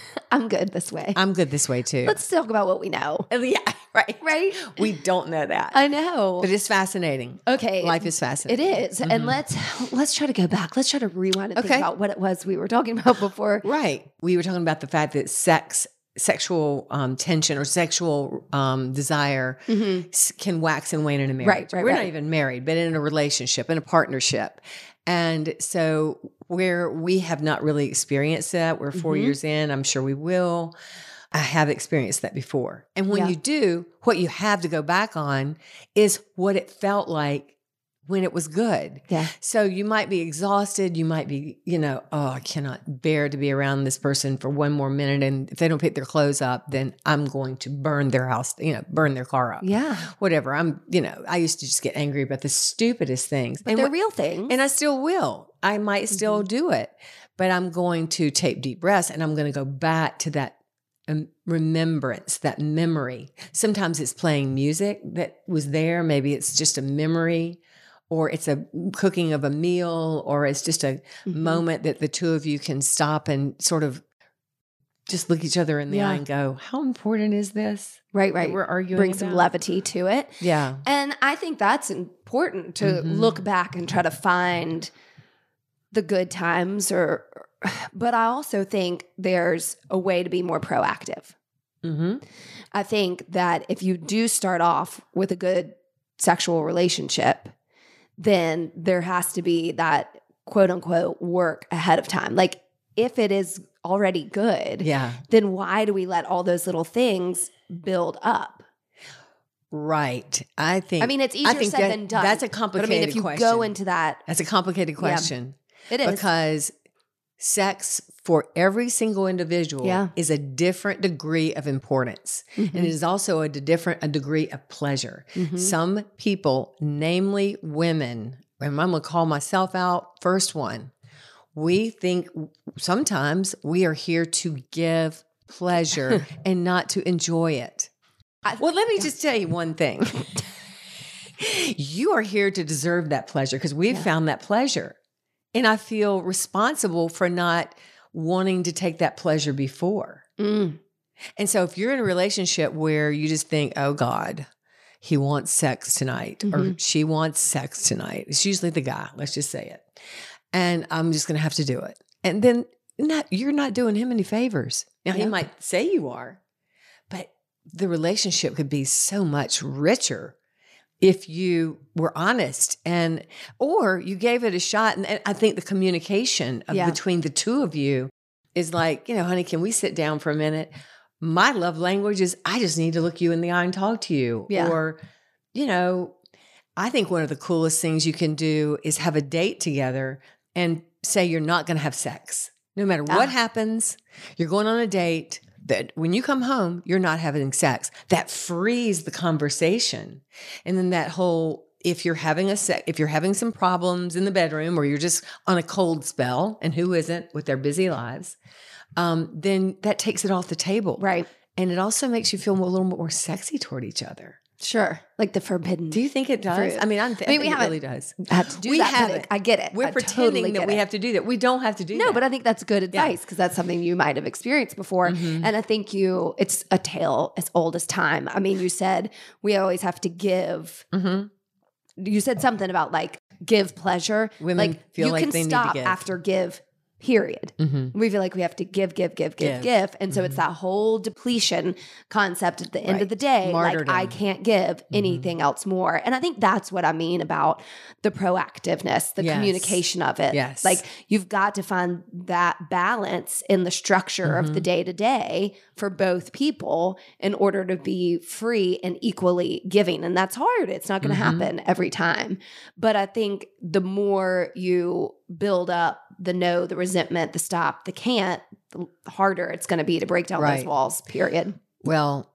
I'm 0.30 0.48
good 0.48 0.70
this 0.72 0.90
way. 0.92 1.12
I'm 1.16 1.32
good 1.32 1.50
this 1.50 1.68
way 1.68 1.82
too. 1.82 2.04
Let's 2.06 2.26
talk 2.28 2.48
about 2.50 2.66
what 2.66 2.80
we 2.80 2.88
know. 2.88 3.26
yeah, 3.32 3.58
right. 3.94 4.16
Right? 4.22 4.52
We 4.78 4.92
don't 4.92 5.28
know 5.28 5.44
that, 5.46 5.72
I 5.74 5.88
know. 5.88 6.40
but 6.40 6.50
it's 6.50 6.68
fascinating. 6.68 7.40
okay. 7.46 7.82
Life 7.82 8.06
is 8.06 8.18
fascinating. 8.18 8.66
It 8.66 8.90
is. 8.92 9.00
And 9.00 9.10
Mhm. 9.10 9.26
let's 9.26 9.92
let's 9.92 10.14
try 10.14 10.26
to 10.26 10.32
go 10.32 10.46
back. 10.46 10.76
Let's 10.76 10.90
try 10.90 11.00
to 11.00 11.08
rewind 11.08 11.52
and 11.52 11.58
Okay. 11.58 11.68
think 11.68 11.80
about 11.80 11.98
what 11.98 12.10
it 12.10 12.18
was 12.18 12.44
we 12.46 12.56
were 12.56 12.68
talking 12.68 12.98
about 12.98 13.20
before. 13.20 13.60
Right. 13.64 14.10
We 14.20 14.36
were 14.36 14.42
talking 14.42 14.62
about 14.62 14.80
the 14.80 14.86
fact 14.86 15.12
that 15.14 15.28
sex, 15.30 15.86
sexual 16.18 16.86
um, 16.90 17.16
tension 17.16 17.56
or 17.58 17.64
sexual 17.64 18.46
um, 18.52 18.92
desire 18.92 19.58
Mhm. 19.66 20.38
can 20.38 20.60
wax 20.60 20.92
and 20.92 21.04
wane 21.04 21.20
in 21.20 21.30
a 21.30 21.34
marriage. 21.34 21.48
Right, 21.48 21.72
right, 21.72 21.84
We're 21.84 21.94
not 21.94 22.04
even 22.06 22.28
married, 22.30 22.64
but 22.66 22.76
in 22.76 22.94
a 22.94 23.00
relationship, 23.00 23.70
in 23.70 23.78
a 23.78 23.82
partnership. 23.82 24.60
And 25.06 25.54
so, 25.58 26.18
where 26.46 26.90
we 26.90 27.20
have 27.20 27.42
not 27.42 27.62
really 27.62 27.86
experienced 27.88 28.52
that, 28.52 28.80
we're 28.80 28.92
4 28.92 29.14
Mhm. 29.16 29.22
years 29.22 29.44
in, 29.44 29.70
I'm 29.70 29.82
sure 29.82 30.02
we 30.02 30.14
will. 30.14 30.74
I 31.32 31.38
have 31.38 31.68
experienced 31.70 32.22
that 32.22 32.34
before. 32.34 32.84
And 32.94 33.08
when 33.08 33.20
Yeah. 33.22 33.28
you 33.28 33.36
do, 33.36 33.86
what 34.02 34.18
you 34.18 34.28
have 34.28 34.60
to 34.62 34.68
go 34.68 34.82
back 34.82 35.16
on 35.16 35.56
is 35.94 36.20
what 36.36 36.56
it 36.56 36.70
felt 36.70 37.08
like 37.08 37.56
when 38.06 38.24
it 38.24 38.32
was 38.32 38.48
good. 38.48 39.00
Yeah. 39.08 39.26
So 39.40 39.62
you 39.62 39.84
might 39.84 40.10
be 40.10 40.20
exhausted. 40.20 40.96
You 40.96 41.04
might 41.04 41.28
be, 41.28 41.60
you 41.64 41.78
know, 41.78 42.02
oh, 42.10 42.26
I 42.28 42.40
cannot 42.40 43.00
bear 43.00 43.28
to 43.28 43.36
be 43.36 43.52
around 43.52 43.84
this 43.84 43.96
person 43.96 44.38
for 44.38 44.50
one 44.50 44.72
more 44.72 44.90
minute. 44.90 45.22
And 45.22 45.48
if 45.50 45.58
they 45.58 45.68
don't 45.68 45.80
pick 45.80 45.94
their 45.94 46.04
clothes 46.04 46.42
up, 46.42 46.70
then 46.70 46.94
I'm 47.06 47.24
going 47.26 47.56
to 47.58 47.70
burn 47.70 48.08
their 48.08 48.26
house, 48.28 48.54
you 48.58 48.72
know, 48.72 48.84
burn 48.90 49.14
their 49.14 49.24
car 49.24 49.54
up. 49.54 49.62
Yeah. 49.64 49.94
Whatever. 50.18 50.52
I'm, 50.54 50.80
you 50.90 51.00
know, 51.00 51.22
I 51.28 51.36
used 51.36 51.60
to 51.60 51.66
just 51.66 51.80
get 51.82 51.96
angry 51.96 52.22
about 52.22 52.40
the 52.40 52.48
stupidest 52.48 53.28
things. 53.28 53.62
But 53.62 53.70
and 53.70 53.78
they're 53.78 53.90
real 53.90 54.10
things. 54.10 54.48
and 54.50 54.60
I 54.60 54.66
still 54.66 55.00
will. 55.00 55.52
I 55.62 55.78
might 55.78 56.08
still 56.08 56.38
Mm-hmm. 56.40 56.46
do 56.48 56.70
it, 56.72 56.90
but 57.36 57.50
I'm 57.52 57.70
going 57.70 58.08
to 58.08 58.30
take 58.30 58.62
deep 58.62 58.80
breaths 58.80 59.10
and 59.10 59.22
I'm 59.22 59.34
going 59.36 59.46
to 59.46 59.52
go 59.56 59.64
back 59.64 60.18
to 60.20 60.30
that 60.30 60.56
um, 61.08 61.28
remembrance, 61.46 62.38
that 62.38 62.58
memory. 62.58 63.28
Sometimes 63.52 64.00
it's 64.00 64.12
playing 64.12 64.54
music 64.54 65.00
that 65.14 65.36
was 65.46 65.70
there. 65.70 66.02
Maybe 66.02 66.34
it's 66.34 66.56
just 66.56 66.78
a 66.78 66.82
memory, 66.82 67.60
or 68.12 68.28
it's 68.28 68.46
a 68.46 68.66
cooking 68.92 69.32
of 69.32 69.42
a 69.42 69.48
meal, 69.48 70.22
or 70.26 70.44
it's 70.44 70.60
just 70.60 70.84
a 70.84 71.00
Mhm. 71.24 71.34
moment 71.36 71.82
that 71.84 71.98
the 71.98 72.08
two 72.08 72.34
of 72.34 72.44
you 72.44 72.58
can 72.58 72.82
stop 72.82 73.26
and 73.26 73.54
sort 73.58 73.82
of 73.82 74.02
just 75.08 75.30
look 75.30 75.42
each 75.42 75.56
other 75.56 75.80
in 75.80 75.90
the 75.90 75.96
Yeah. 75.96 76.10
eye 76.10 76.14
and 76.16 76.26
go, 76.26 76.58
"How 76.60 76.82
important 76.82 77.32
is 77.32 77.52
this?" 77.52 78.00
right, 78.12 78.34
right. 78.34 78.52
We're 78.52 78.66
arguing. 78.66 78.98
Bring 78.98 79.14
some 79.14 79.32
levity 79.34 79.80
to 79.80 80.08
it. 80.08 80.28
Yeah. 80.40 80.76
And 80.86 81.16
I 81.22 81.36
think 81.36 81.58
that's 81.58 81.90
important 81.90 82.74
to 82.76 82.84
Mhm. 82.84 83.16
look 83.18 83.42
back 83.42 83.74
and 83.74 83.88
try 83.88 84.02
to 84.02 84.10
find 84.10 84.90
the 85.90 86.02
good 86.02 86.30
times 86.30 86.92
or 86.92 87.24
but 87.94 88.12
I 88.12 88.24
also 88.26 88.62
think 88.64 89.06
there's 89.16 89.76
a 89.88 89.96
way 89.98 90.22
to 90.22 90.28
be 90.28 90.42
more 90.42 90.60
proactive. 90.60 91.30
Mm-hmm. 91.82 92.16
I 92.72 92.82
think 92.82 93.24
that 93.30 93.64
if 93.70 93.82
you 93.82 93.96
do 93.96 94.28
start 94.28 94.60
off 94.60 95.00
with 95.14 95.30
a 95.32 95.36
good 95.36 95.74
sexual 96.18 96.64
relationship, 96.64 97.48
then 98.22 98.70
there 98.76 99.00
has 99.00 99.32
to 99.34 99.42
be 99.42 99.72
that 99.72 100.20
quote 100.46 100.70
unquote 100.70 101.20
work 101.20 101.66
ahead 101.70 101.98
of 101.98 102.06
time. 102.08 102.34
Like 102.34 102.62
if 102.96 103.18
it 103.18 103.32
is 103.32 103.60
already 103.84 104.24
good, 104.24 104.82
Yeah. 104.82 105.12
then 105.30 105.52
why 105.52 105.84
do 105.84 105.92
we 105.92 106.06
let 106.06 106.24
all 106.24 106.42
those 106.42 106.66
little 106.66 106.84
things 106.84 107.50
build 107.82 108.18
up? 108.22 108.62
Right. 109.70 110.42
I 110.58 110.80
think. 110.80 111.02
I 111.02 111.06
mean, 111.06 111.20
it's 111.20 111.34
easier 111.34 111.64
said 111.64 111.80
that- 111.80 111.88
than 111.88 112.06
done. 112.06 112.22
That's 112.22 112.42
a 112.42 112.48
But 112.48 112.84
I 112.84 112.86
mean, 112.86 113.02
if 113.08 113.14
you 113.14 113.22
question. 113.22 113.40
go 113.40 113.62
into 113.62 113.86
that, 113.86 114.22
That's 114.26 114.40
a 114.40 114.44
complicated 114.44 114.96
question 114.96 115.54
it 115.90 116.00
is. 116.00 116.10
because 116.10 116.72
sex 117.44 118.00
for 118.24 118.46
every 118.54 118.88
single 118.88 119.26
individual 119.26 119.84
Yeah. 119.84 120.08
is 120.14 120.30
a 120.30 120.38
different 120.38 121.00
degree 121.00 121.52
of 121.54 121.66
importance. 121.66 122.44
Mm-hmm. 122.56 122.76
And 122.76 122.86
it 122.86 122.90
is 122.90 123.02
also 123.02 123.40
a 123.40 123.48
different 123.48 123.98
a 124.02 124.06
degree 124.08 124.48
of 124.48 124.68
pleasure. 124.68 125.24
Mhm. 125.34 125.58
Some 125.58 126.04
people, 126.18 126.76
namely 126.80 127.56
women, 127.60 128.36
and 128.60 128.80
I'm 128.80 128.90
going 128.90 129.02
to 129.02 129.08
call 129.08 129.26
myself 129.26 129.74
out, 129.74 130.20
first 130.22 130.54
one, 130.54 130.92
we 131.56 131.90
think 131.90 132.28
sometimes 132.78 133.56
we 133.64 133.84
are 133.86 133.92
here 133.92 134.24
to 134.24 134.58
give 134.70 135.24
pleasure 135.48 136.24
and 136.46 136.62
not 136.62 136.88
to 136.90 137.06
enjoy 137.08 137.52
it. 137.54 137.88
I- 138.44 138.54
well, 138.60 138.72
let 138.72 138.86
me 138.86 139.00
just 139.00 139.20
tell 139.20 139.34
you 139.36 139.48
one 139.48 139.74
thing. 139.74 140.06
you 141.76 142.12
are 142.12 142.22
here 142.22 142.50
to 142.52 142.62
deserve 142.62 143.08
that 143.08 143.26
pleasure 143.26 143.56
because 143.56 143.74
we've 143.74 143.96
Yeah. 143.96 144.02
found 144.04 144.28
that 144.28 144.42
pleasure. 144.42 144.94
And 145.54 145.66
I 145.66 145.76
feel 145.76 146.22
responsible 146.22 147.08
for 147.08 147.28
not 147.28 147.74
wanting 148.12 148.62
to 148.64 148.72
take 148.72 148.98
that 148.98 149.16
pleasure 149.16 149.52
before. 149.52 150.22
Mm. 150.38 150.78
And 151.36 151.48
so 151.48 151.62
if 151.64 151.78
you're 151.78 151.92
in 151.92 151.98
a 152.00 152.04
relationship 152.04 152.72
where 152.72 153.10
you 153.10 153.28
just 153.28 153.48
think, 153.48 153.74
oh 153.76 153.92
God, 153.94 154.46
he 155.00 155.16
wants 155.16 155.50
sex 155.52 155.94
tonight 155.94 156.44
or 156.44 156.58
Mhm. 156.58 156.80
she 156.80 157.04
wants 157.04 157.40
sex 157.40 157.82
tonight, 157.88 158.24
it's 158.28 158.46
usually 158.46 158.70
the 158.70 158.80
guy, 158.80 159.08
let's 159.16 159.34
just 159.34 159.50
say 159.50 159.66
it. 159.66 159.82
And 160.52 160.86
I'm 160.90 161.12
just 161.12 161.26
going 161.26 161.36
to 161.36 161.42
have 161.42 161.54
to 161.54 161.64
do 161.64 161.80
it. 161.80 161.98
And 162.22 162.42
then 162.42 162.64
not, 162.98 163.26
you're 163.30 163.52
not 163.52 163.74
doing 163.74 163.94
him 163.96 164.10
any 164.10 164.22
favors. 164.22 164.84
Now, 165.04 165.12
he 165.12 165.26
might 165.26 165.62
say 165.62 165.90
you 165.90 166.08
are, 166.10 166.40
but 167.08 167.32
the 167.72 167.88
relationship 167.88 168.54
could 168.54 168.68
be 168.68 168.84
so 168.84 169.24
much 169.24 169.62
richer 169.62 170.36
if 171.02 171.28
you 171.28 171.78
were 171.96 172.16
honest 172.16 172.78
and 172.86 173.26
or 173.58 173.98
you 173.98 174.14
gave 174.16 174.44
it 174.44 174.54
a 174.54 174.58
shot 174.60 174.96
and, 174.96 175.04
and 175.04 175.20
i 175.26 175.32
think 175.34 175.56
the 175.56 175.62
communication 175.62 176.62
of, 176.68 176.74
Yeah. 176.76 176.88
between 176.88 177.20
the 177.20 177.28
two 177.28 177.62
of 177.62 177.74
you 177.74 178.08
is 178.54 178.72
like 178.72 179.08
you 179.08 179.14
know 179.16 179.24
honey 179.24 179.44
can 179.44 179.60
we 179.60 179.72
sit 179.72 179.94
down 179.94 180.18
for 180.20 180.30
a 180.30 180.34
minute 180.34 180.72
my 181.20 181.50
love 181.52 181.76
language 181.76 182.20
is 182.20 182.36
i 182.46 182.58
just 182.60 182.78
need 182.78 182.94
to 182.94 183.00
look 183.02 183.20
you 183.20 183.32
in 183.32 183.40
the 183.42 183.50
eye 183.50 183.64
and 183.64 183.74
talk 183.74 184.00
to 184.02 184.14
you 184.14 184.46
Yeah. 184.48 184.68
or 184.68 185.00
you 185.52 185.66
know 185.66 186.14
i 186.76 186.88
think 186.88 187.10
one 187.10 187.22
of 187.22 187.28
the 187.28 187.36
coolest 187.36 187.82
things 187.82 188.06
you 188.06 188.12
can 188.12 188.34
do 188.34 188.78
is 188.84 188.98
have 188.98 189.16
a 189.16 189.22
date 189.22 189.60
together 189.60 190.20
and 190.54 190.82
say 191.02 191.24
you're 191.26 191.40
not 191.40 191.66
going 191.66 191.76
to 191.76 191.82
have 191.82 191.94
sex 191.94 192.50
no 192.76 192.86
matter 192.86 193.02
what 193.02 193.28
Ah. 193.28 193.32
happens 193.42 193.96
you're 194.36 194.48
going 194.48 194.66
on 194.68 194.78
a 194.78 194.86
date 194.86 195.40
that 195.66 195.92
when 195.94 196.12
you 196.12 196.22
come 196.22 196.42
home, 196.42 196.82
you're 196.84 196.98
not 196.98 197.20
having 197.20 197.52
sex. 197.52 197.90
That 198.08 198.30
frees 198.30 199.04
the 199.04 199.10
conversation. 199.10 200.22
And 200.64 200.76
then 200.76 200.90
that 200.90 201.10
whole 201.10 201.66
if 201.84 202.04
you're 202.04 202.14
having 202.14 202.50
a 202.50 202.56
sec, 202.56 202.84
if 202.86 202.98
you're 202.98 203.08
having 203.08 203.34
some 203.34 203.52
problems 203.52 204.16
in 204.16 204.24
the 204.24 204.30
bedroom 204.30 204.78
or 204.78 204.84
you're 204.84 204.98
just 204.98 205.24
on 205.46 205.58
a 205.58 205.62
cold 205.62 206.04
spell, 206.04 206.58
and 206.62 206.74
who 206.74 206.92
isn't 206.94 207.34
with 207.34 207.46
their 207.46 207.56
busy 207.56 207.90
lives, 207.90 208.36
um, 208.96 209.30
then 209.32 209.76
that 209.82 209.98
takes 209.98 210.24
it 210.24 210.30
off 210.30 210.48
the 210.48 210.56
table. 210.56 210.98
Right. 211.00 211.26
And 211.56 211.70
it 211.70 211.78
also 211.78 212.08
makes 212.08 212.32
you 212.32 212.38
feel 212.38 212.54
a 212.54 212.64
little 212.64 212.88
bit 212.88 212.98
more 212.98 213.10
sexy 213.10 213.58
toward 213.58 213.84
each 213.84 214.02
other. 214.02 214.41
Sure. 214.62 215.00
Like 215.18 215.32
the 215.32 215.40
forbidden. 215.40 215.90
Do 215.90 216.00
you 216.00 216.08
think 216.08 216.30
it 216.30 216.40
does? 216.42 216.56
Fruit. 216.56 216.78
I 216.82 216.86
mean, 216.86 217.00
I'm 217.00 217.14
th- 217.16 217.28
I 217.28 217.32
mean, 217.32 217.40
we 217.40 217.48
think 217.48 217.58
it 217.58 217.64
really 217.64 217.80
does. 217.80 218.14
have 218.30 218.48
to 218.48 218.60
do 218.60 218.70
We 218.70 218.78
that. 218.78 218.90
but 218.90 218.96
haven't. 218.98 219.26
I 219.30 219.38
get 219.38 219.58
it. 219.58 219.72
We're 219.74 219.88
I 219.88 219.90
pretending 219.90 220.42
totally 220.44 220.50
that 220.58 220.66
we 220.66 220.74
it. 220.74 220.78
have 220.78 220.90
to 220.90 220.98
do 220.98 221.12
that. 221.14 221.26
We 221.26 221.36
don't 221.36 221.62
have 221.62 221.76
to 221.76 221.84
do 221.84 221.94
that. 221.94 221.98
No, 221.98 222.06
that. 222.06 222.14
but 222.14 222.22
I 222.22 222.28
think 222.28 222.44
that's 222.44 222.62
good 222.64 222.82
advice 222.82 223.20
because 223.22 223.36
that's 223.36 223.56
something 223.56 223.82
you 223.82 223.96
might 223.96 224.16
have 224.16 224.26
experienced 224.26 224.76
before. 224.76 225.10
Mhm. 225.10 225.42
And 225.44 225.56
I 225.56 225.60
think 225.62 225.92
you, 225.92 226.34
it's 226.38 226.64
a 226.70 226.78
tale 226.78 227.32
as 227.36 227.50
old 227.54 227.74
as 227.76 227.86
time. 227.86 228.28
I 228.32 228.40
mean, 228.40 228.58
you 228.60 228.68
said 228.68 229.10
we 229.42 229.56
always 229.56 229.82
have 229.82 230.00
to 230.02 230.08
give. 230.08 230.84
Mhm. 230.92 231.30
You 231.96 232.20
said 232.20 232.40
something 232.40 232.70
about 232.70 232.92
like 232.92 233.18
give 233.44 233.74
pleasure. 233.74 234.30
Women 234.40 234.56
like 234.70 234.92
feel 234.94 235.06
you 235.08 235.12
like 235.12 235.22
can 235.24 235.30
they 235.30 235.40
need 235.40 235.50
to 235.50 235.50
stop 235.50 235.76
after 235.76 236.16
give. 236.18 236.62
Period. 237.02 237.52
Mhm. 237.58 237.92
We 237.94 238.08
feel 238.10 238.20
like 238.20 238.36
we 238.36 238.42
have 238.42 238.54
to 238.56 238.64
give, 238.64 238.94
give, 238.94 239.16
give, 239.16 239.34
give, 239.34 239.54
Give. 239.54 239.62
give, 239.62 239.96
and 240.00 240.14
so 240.14 240.22
it's 240.22 240.36
that 240.36 240.52
whole 240.52 241.00
depletion 241.00 241.74
concept 242.10 242.62
at 242.62 242.70
the 242.70 242.78
end 242.80 242.92
Right. 242.94 243.02
of 243.02 243.08
the 243.08 243.16
day. 243.16 243.50
Martyrdom. 243.50 243.88
Like 243.88 243.96
I 243.96 244.06
can't 244.06 244.44
give 244.44 244.76
Mm-hmm. 244.76 244.94
anything 244.94 245.40
else 245.42 245.66
more, 245.66 246.00
and 246.04 246.14
I 246.14 246.20
think 246.20 246.38
that's 246.40 246.70
what 246.70 246.84
I 246.84 246.92
mean 246.92 247.20
about 247.20 247.60
the 248.02 248.12
proactiveness, 248.12 249.14
the 249.14 249.24
Yes. 249.24 249.34
communication 249.34 250.00
of 250.00 250.20
it. 250.20 250.34
Yes. 250.34 250.64
like 250.64 250.78
you've 251.08 251.28
got 251.28 251.54
to 251.56 251.62
find 251.62 252.02
that 252.12 252.70
balance 252.70 253.42
in 253.48 253.64
the 253.64 253.70
structure 253.72 254.36
of 254.38 254.54
the 254.54 254.60
day 254.60 254.84
to 254.84 254.92
day 254.92 255.54
for 255.76 255.90
both 255.90 256.32
people 256.32 256.98
in 257.18 257.34
order 257.34 257.64
to 257.64 257.76
be 257.76 258.18
free 258.18 258.78
and 258.84 258.96
equally 259.00 259.62
giving, 259.68 260.04
and 260.04 260.16
that's 260.16 260.36
hard. 260.36 260.68
It's 260.68 260.88
not 260.88 261.02
going 261.02 261.14
to 261.14 261.20
Mhm. 261.20 261.24
happen 261.40 261.60
every 261.66 261.90
time, 261.90 262.38
but 262.78 262.94
I 262.94 263.06
think 263.06 263.46
the 263.60 263.80
more 263.80 264.50
you 264.54 265.14
build 265.36 265.70
up 265.70 266.00
the 266.22 266.32
no, 266.32 266.66
the 266.66 266.76
resentment, 266.76 267.32
the 267.32 267.38
stop, 267.38 267.84
the 267.84 267.92
can't, 267.92 268.42
the 268.70 268.86
harder 269.08 269.46
it's 269.46 269.66
going 269.66 269.78
to 269.78 269.84
be 269.84 269.98
to 269.98 270.06
break 270.06 270.26
down 270.28 270.40
Right. 270.40 270.58
those 270.58 270.66
walls, 270.66 271.00
period. 271.02 271.54
Well, 271.84 272.30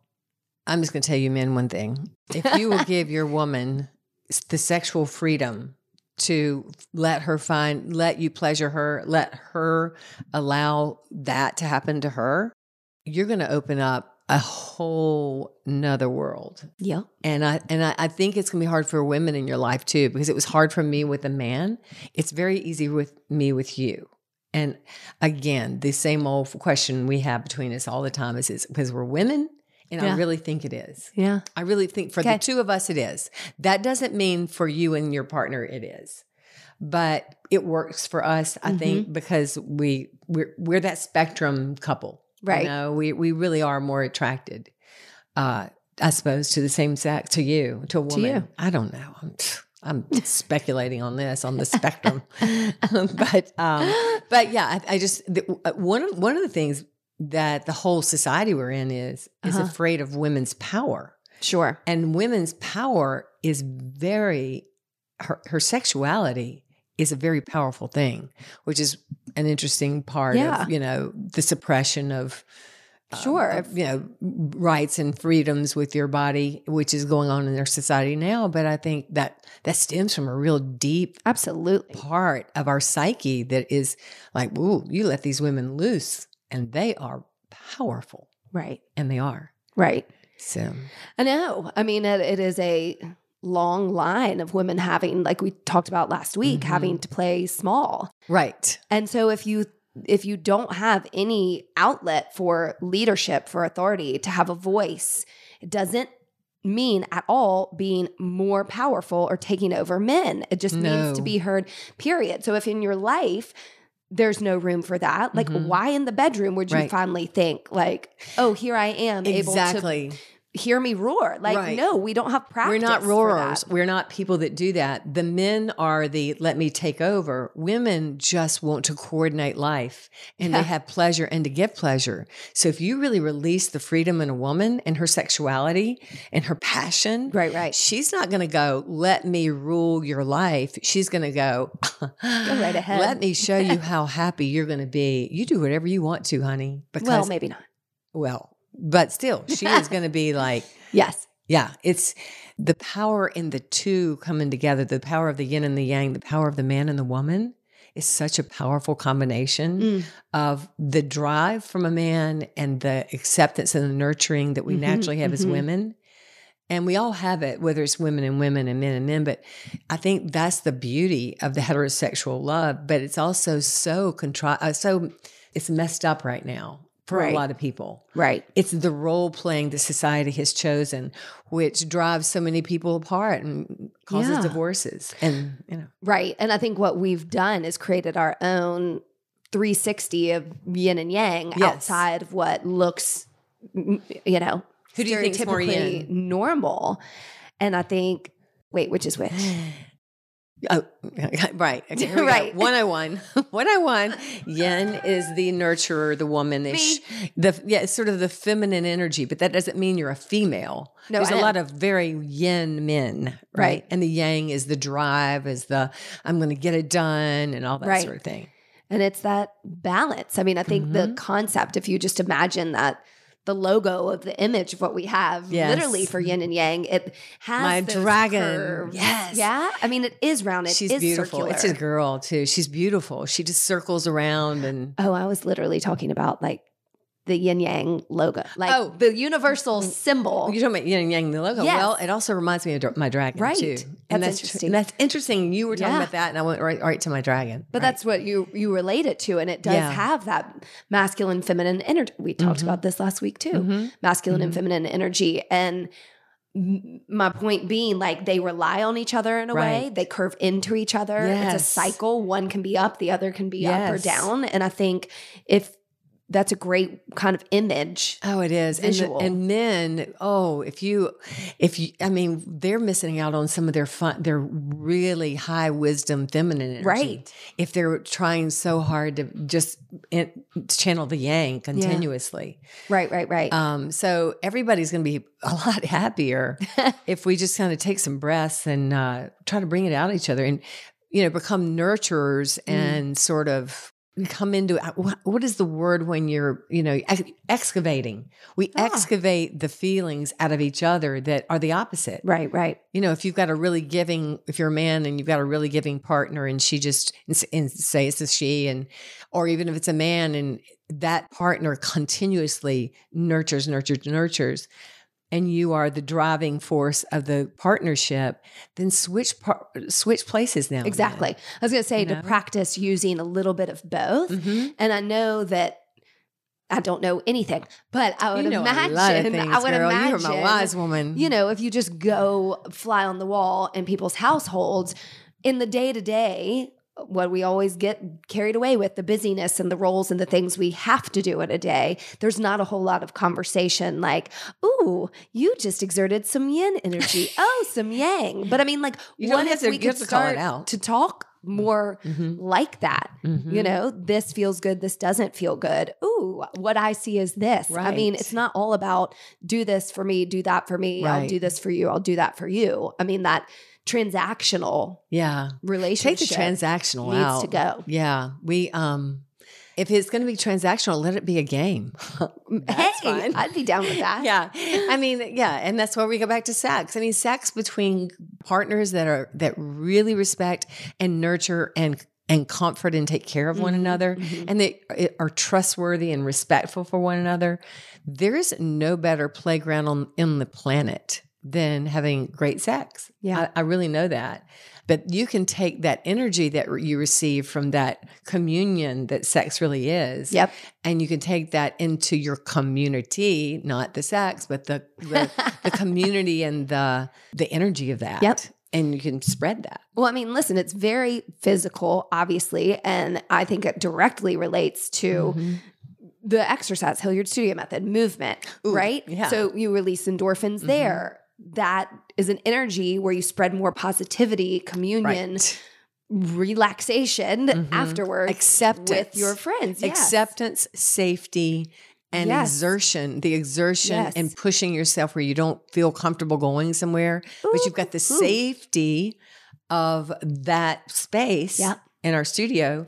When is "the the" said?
404.66-405.30, 405.00-405.72, 406.70-407.52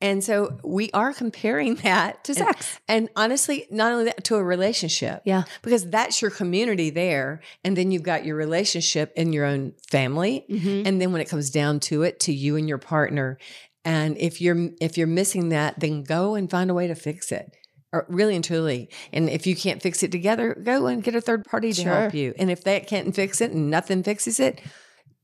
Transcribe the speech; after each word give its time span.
And 0.00 0.22
so 0.22 0.58
we 0.62 0.90
are 0.92 1.12
comparing 1.12 1.74
that 1.82 2.24
to 2.24 2.34
sex. 2.34 2.78
And 2.86 3.08
honestly, 3.16 3.66
not 3.70 3.92
only 3.92 4.04
that, 4.04 4.24
to 4.24 4.36
a 4.36 4.44
relationship. 4.44 5.22
Yeah. 5.24 5.44
Because 5.62 5.88
that's 5.90 6.22
your 6.22 6.30
community 6.30 6.90
there. 6.90 7.40
And 7.64 7.76
then 7.76 7.90
you've 7.90 8.02
got 8.02 8.24
your 8.24 8.36
relationship 8.36 9.12
in 9.16 9.32
your 9.32 9.44
own 9.44 9.74
family. 9.90 10.44
Mhm. 10.48 10.86
And 10.86 11.00
then 11.00 11.12
when 11.12 11.20
it 11.20 11.28
comes 11.28 11.50
down 11.50 11.80
to 11.80 12.02
it, 12.02 12.20
to 12.20 12.32
you 12.32 12.56
and 12.56 12.68
your 12.68 12.78
partner. 12.78 13.38
And 13.84 14.16
if 14.18 14.40
you're 14.40 14.70
if 14.80 14.98
you're 14.98 15.06
missing 15.06 15.48
that, 15.48 15.80
then 15.80 16.02
go 16.04 16.34
and 16.34 16.50
find 16.50 16.70
a 16.70 16.74
way 16.74 16.86
to 16.86 16.94
fix 16.94 17.32
it. 17.32 17.52
Or 17.90 18.04
really 18.08 18.34
and 18.34 18.44
truly. 18.44 18.90
And 19.14 19.30
if 19.30 19.46
you 19.46 19.56
can't 19.56 19.80
fix 19.80 20.02
it 20.02 20.12
together, 20.12 20.54
go 20.54 20.86
and 20.88 21.02
get 21.02 21.14
a 21.14 21.22
third 21.22 21.46
party 21.46 21.72
to 21.72 21.84
help 21.84 22.12
you. 22.12 22.34
And 22.38 22.50
if 22.50 22.62
that 22.64 22.86
can't 22.86 23.14
fix 23.14 23.40
it 23.40 23.52
and 23.52 23.70
nothing 23.70 24.02
fixes 24.02 24.38
it, 24.38 24.60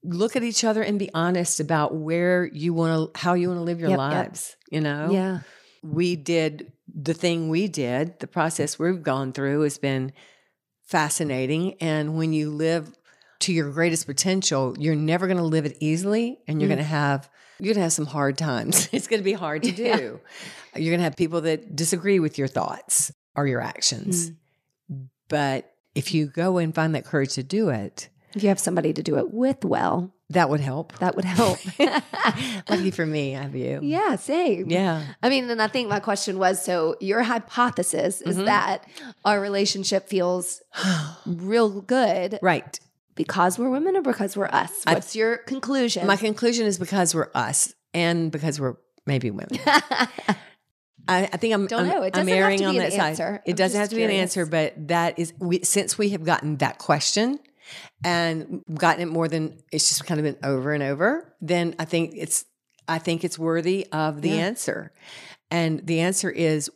look 0.05 0.37
at 0.37 0.43
each 0.43 0.63
other 0.65 0.83
and 0.83 0.99
be 0.99 1.11
honest 1.15 1.59
about 1.61 1.95
where 1.95 2.45
you 2.47 2.73
want 2.75 3.15
to 3.15 3.19
how 3.21 3.35
you 3.35 3.49
want 3.49 3.59
to 3.59 3.65
live 3.65 3.81
your 3.81 3.91
Yep, 3.91 3.99
yep. 3.99 4.13
lives. 4.13 4.57
You 4.71 4.81
know? 4.83 5.11
Yeah. 5.11 5.39
we 5.83 6.15
did 6.17 6.71
the 6.95 7.15
thing 7.15 7.49
we 7.49 7.67
did, 7.69 8.21
the 8.21 8.27
process 8.27 8.79
we've 8.79 9.03
gone 9.03 9.33
through 9.33 9.63
has 9.63 9.79
been 9.79 10.13
fascinating. 10.87 11.75
And 11.81 12.17
when 12.17 12.33
you 12.33 12.51
live 12.51 12.93
to 13.41 13.53
your 13.53 13.71
greatest 13.71 14.07
potential, 14.07 14.75
you're 14.79 14.95
never 14.95 15.27
going 15.27 15.39
to 15.39 15.43
live 15.45 15.65
it 15.67 15.77
easily 15.81 16.39
and 16.47 16.61
you're 16.61 16.67
Mm. 16.69 16.75
going 16.75 16.79
to 16.79 16.85
have 16.85 17.29
you're 17.61 17.67
going 17.73 17.77
to 17.77 17.83
have 17.83 17.93
some 17.93 18.07
hard 18.07 18.37
times. 18.37 18.89
It's 18.93 19.07
going 19.07 19.21
to 19.21 19.25
be 19.25 19.33
hard 19.33 19.63
to 19.63 19.71
do. 19.85 19.85
Yeah. 19.85 19.97
You're 20.81 20.91
going 20.91 20.99
to 20.99 21.05
have 21.05 21.17
people 21.17 21.43
that 21.43 21.75
disagree 21.77 22.19
with 22.19 22.37
your 22.37 22.49
thoughts 22.49 23.13
or 23.37 23.47
your 23.47 23.61
actions. 23.61 24.31
Mm. 24.31 25.09
But 25.29 25.71
if 25.95 26.13
you 26.13 26.27
go 26.27 26.59
and 26.59 26.75
find 26.75 26.95
that 26.95 27.05
courage 27.05 27.35
to 27.35 27.43
do 27.45 27.69
it, 27.71 28.09
If 28.35 28.43
you 28.43 28.49
have 28.49 28.59
somebody 28.59 28.93
to 28.93 29.03
do 29.03 29.17
it 29.19 29.33
with, 29.33 29.65
well, 29.65 30.13
that 30.31 30.51
would 30.51 30.61
help. 30.61 30.99
that 30.99 31.15
would 31.15 31.25
help. 31.25 31.59
Lucky 32.69 32.91
for 32.91 33.07
me, 33.07 33.37
I 33.37 33.43
have 33.43 33.55
you. 33.55 33.79
yeah, 33.83 34.17
same. 34.17 34.69
Yeah. 34.71 35.05
I 35.23 35.29
mean, 35.29 35.49
and 35.51 35.63
I 35.63 35.69
think 35.69 35.89
my 35.89 36.01
question 36.01 36.39
was 36.39 36.63
so 36.65 36.97
your 37.01 37.23
hypothesis 37.23 38.21
is 38.23 38.37
Mhm. 38.39 38.47
that 38.47 38.85
our 39.25 39.41
relationship 39.41 40.09
feels 40.09 40.63
real 41.27 41.81
good 41.81 42.39
right. 42.43 42.79
because 43.15 43.59
we're 43.59 43.71
women 43.71 43.97
or 43.97 44.03
because 44.03 44.37
we're 44.37 44.47
us? 44.49 44.83
I- 44.87 44.95
What's 44.95 45.15
your 45.15 45.37
conclusion? 45.39 46.07
My 46.07 46.17
conclusion 46.17 46.67
is 46.67 46.79
because 46.79 47.15
we're 47.15 47.31
us 47.35 47.73
and 47.93 48.33
because 48.33 48.59
we're 48.61 48.75
maybe 49.07 49.31
women. 49.31 49.59
I, 51.07 51.25
I 51.25 51.37
think 51.37 51.53
I'm, 51.53 51.67
Don't 51.67 51.81
I'm, 51.83 51.89
know. 51.89 52.03
It 52.03 52.17
I'm 52.17 52.25
doesn't 52.27 52.29
have 52.29 52.57
to 52.59 52.65
on 52.65 52.73
be 52.73 52.79
that 52.79 52.85
an 52.87 52.91
side. 52.93 53.09
answer. 53.11 53.43
It 53.45 53.51
I'm 53.51 53.57
doesn't 53.57 53.79
have 53.81 53.91
to 53.91 53.97
be 53.97 54.05
an 54.05 54.11
answer, 54.11 54.47
but 54.47 54.89
that 54.89 55.19
is 55.19 55.35
we, 55.39 55.63
since 55.63 55.99
we 55.99 56.09
have 56.11 56.25
gotten 56.25 56.57
that 56.57 56.79
question 56.79 57.39
and 58.05 58.63
gotten 58.75 59.03
it 59.03 59.07
more 59.13 59.29
than 59.29 59.59
it's 59.73 59.89
just 59.89 60.07
kind 60.07 60.19
of 60.21 60.25
been 60.25 60.49
over 60.49 60.73
and 60.73 60.83
over. 60.83 61.35
Then 61.41 61.75
I 61.79 61.85
think 61.85 62.13
it's 62.17 62.45
I 62.89 62.99
think 62.99 63.25
it's 63.25 63.39
worthy 63.39 63.87
of 63.93 64.21
the 64.23 64.31
Yeah. 64.31 64.35
answer, 64.47 64.93
and 65.51 65.87
the 65.87 66.01
answer 66.01 66.31
is 66.31 66.71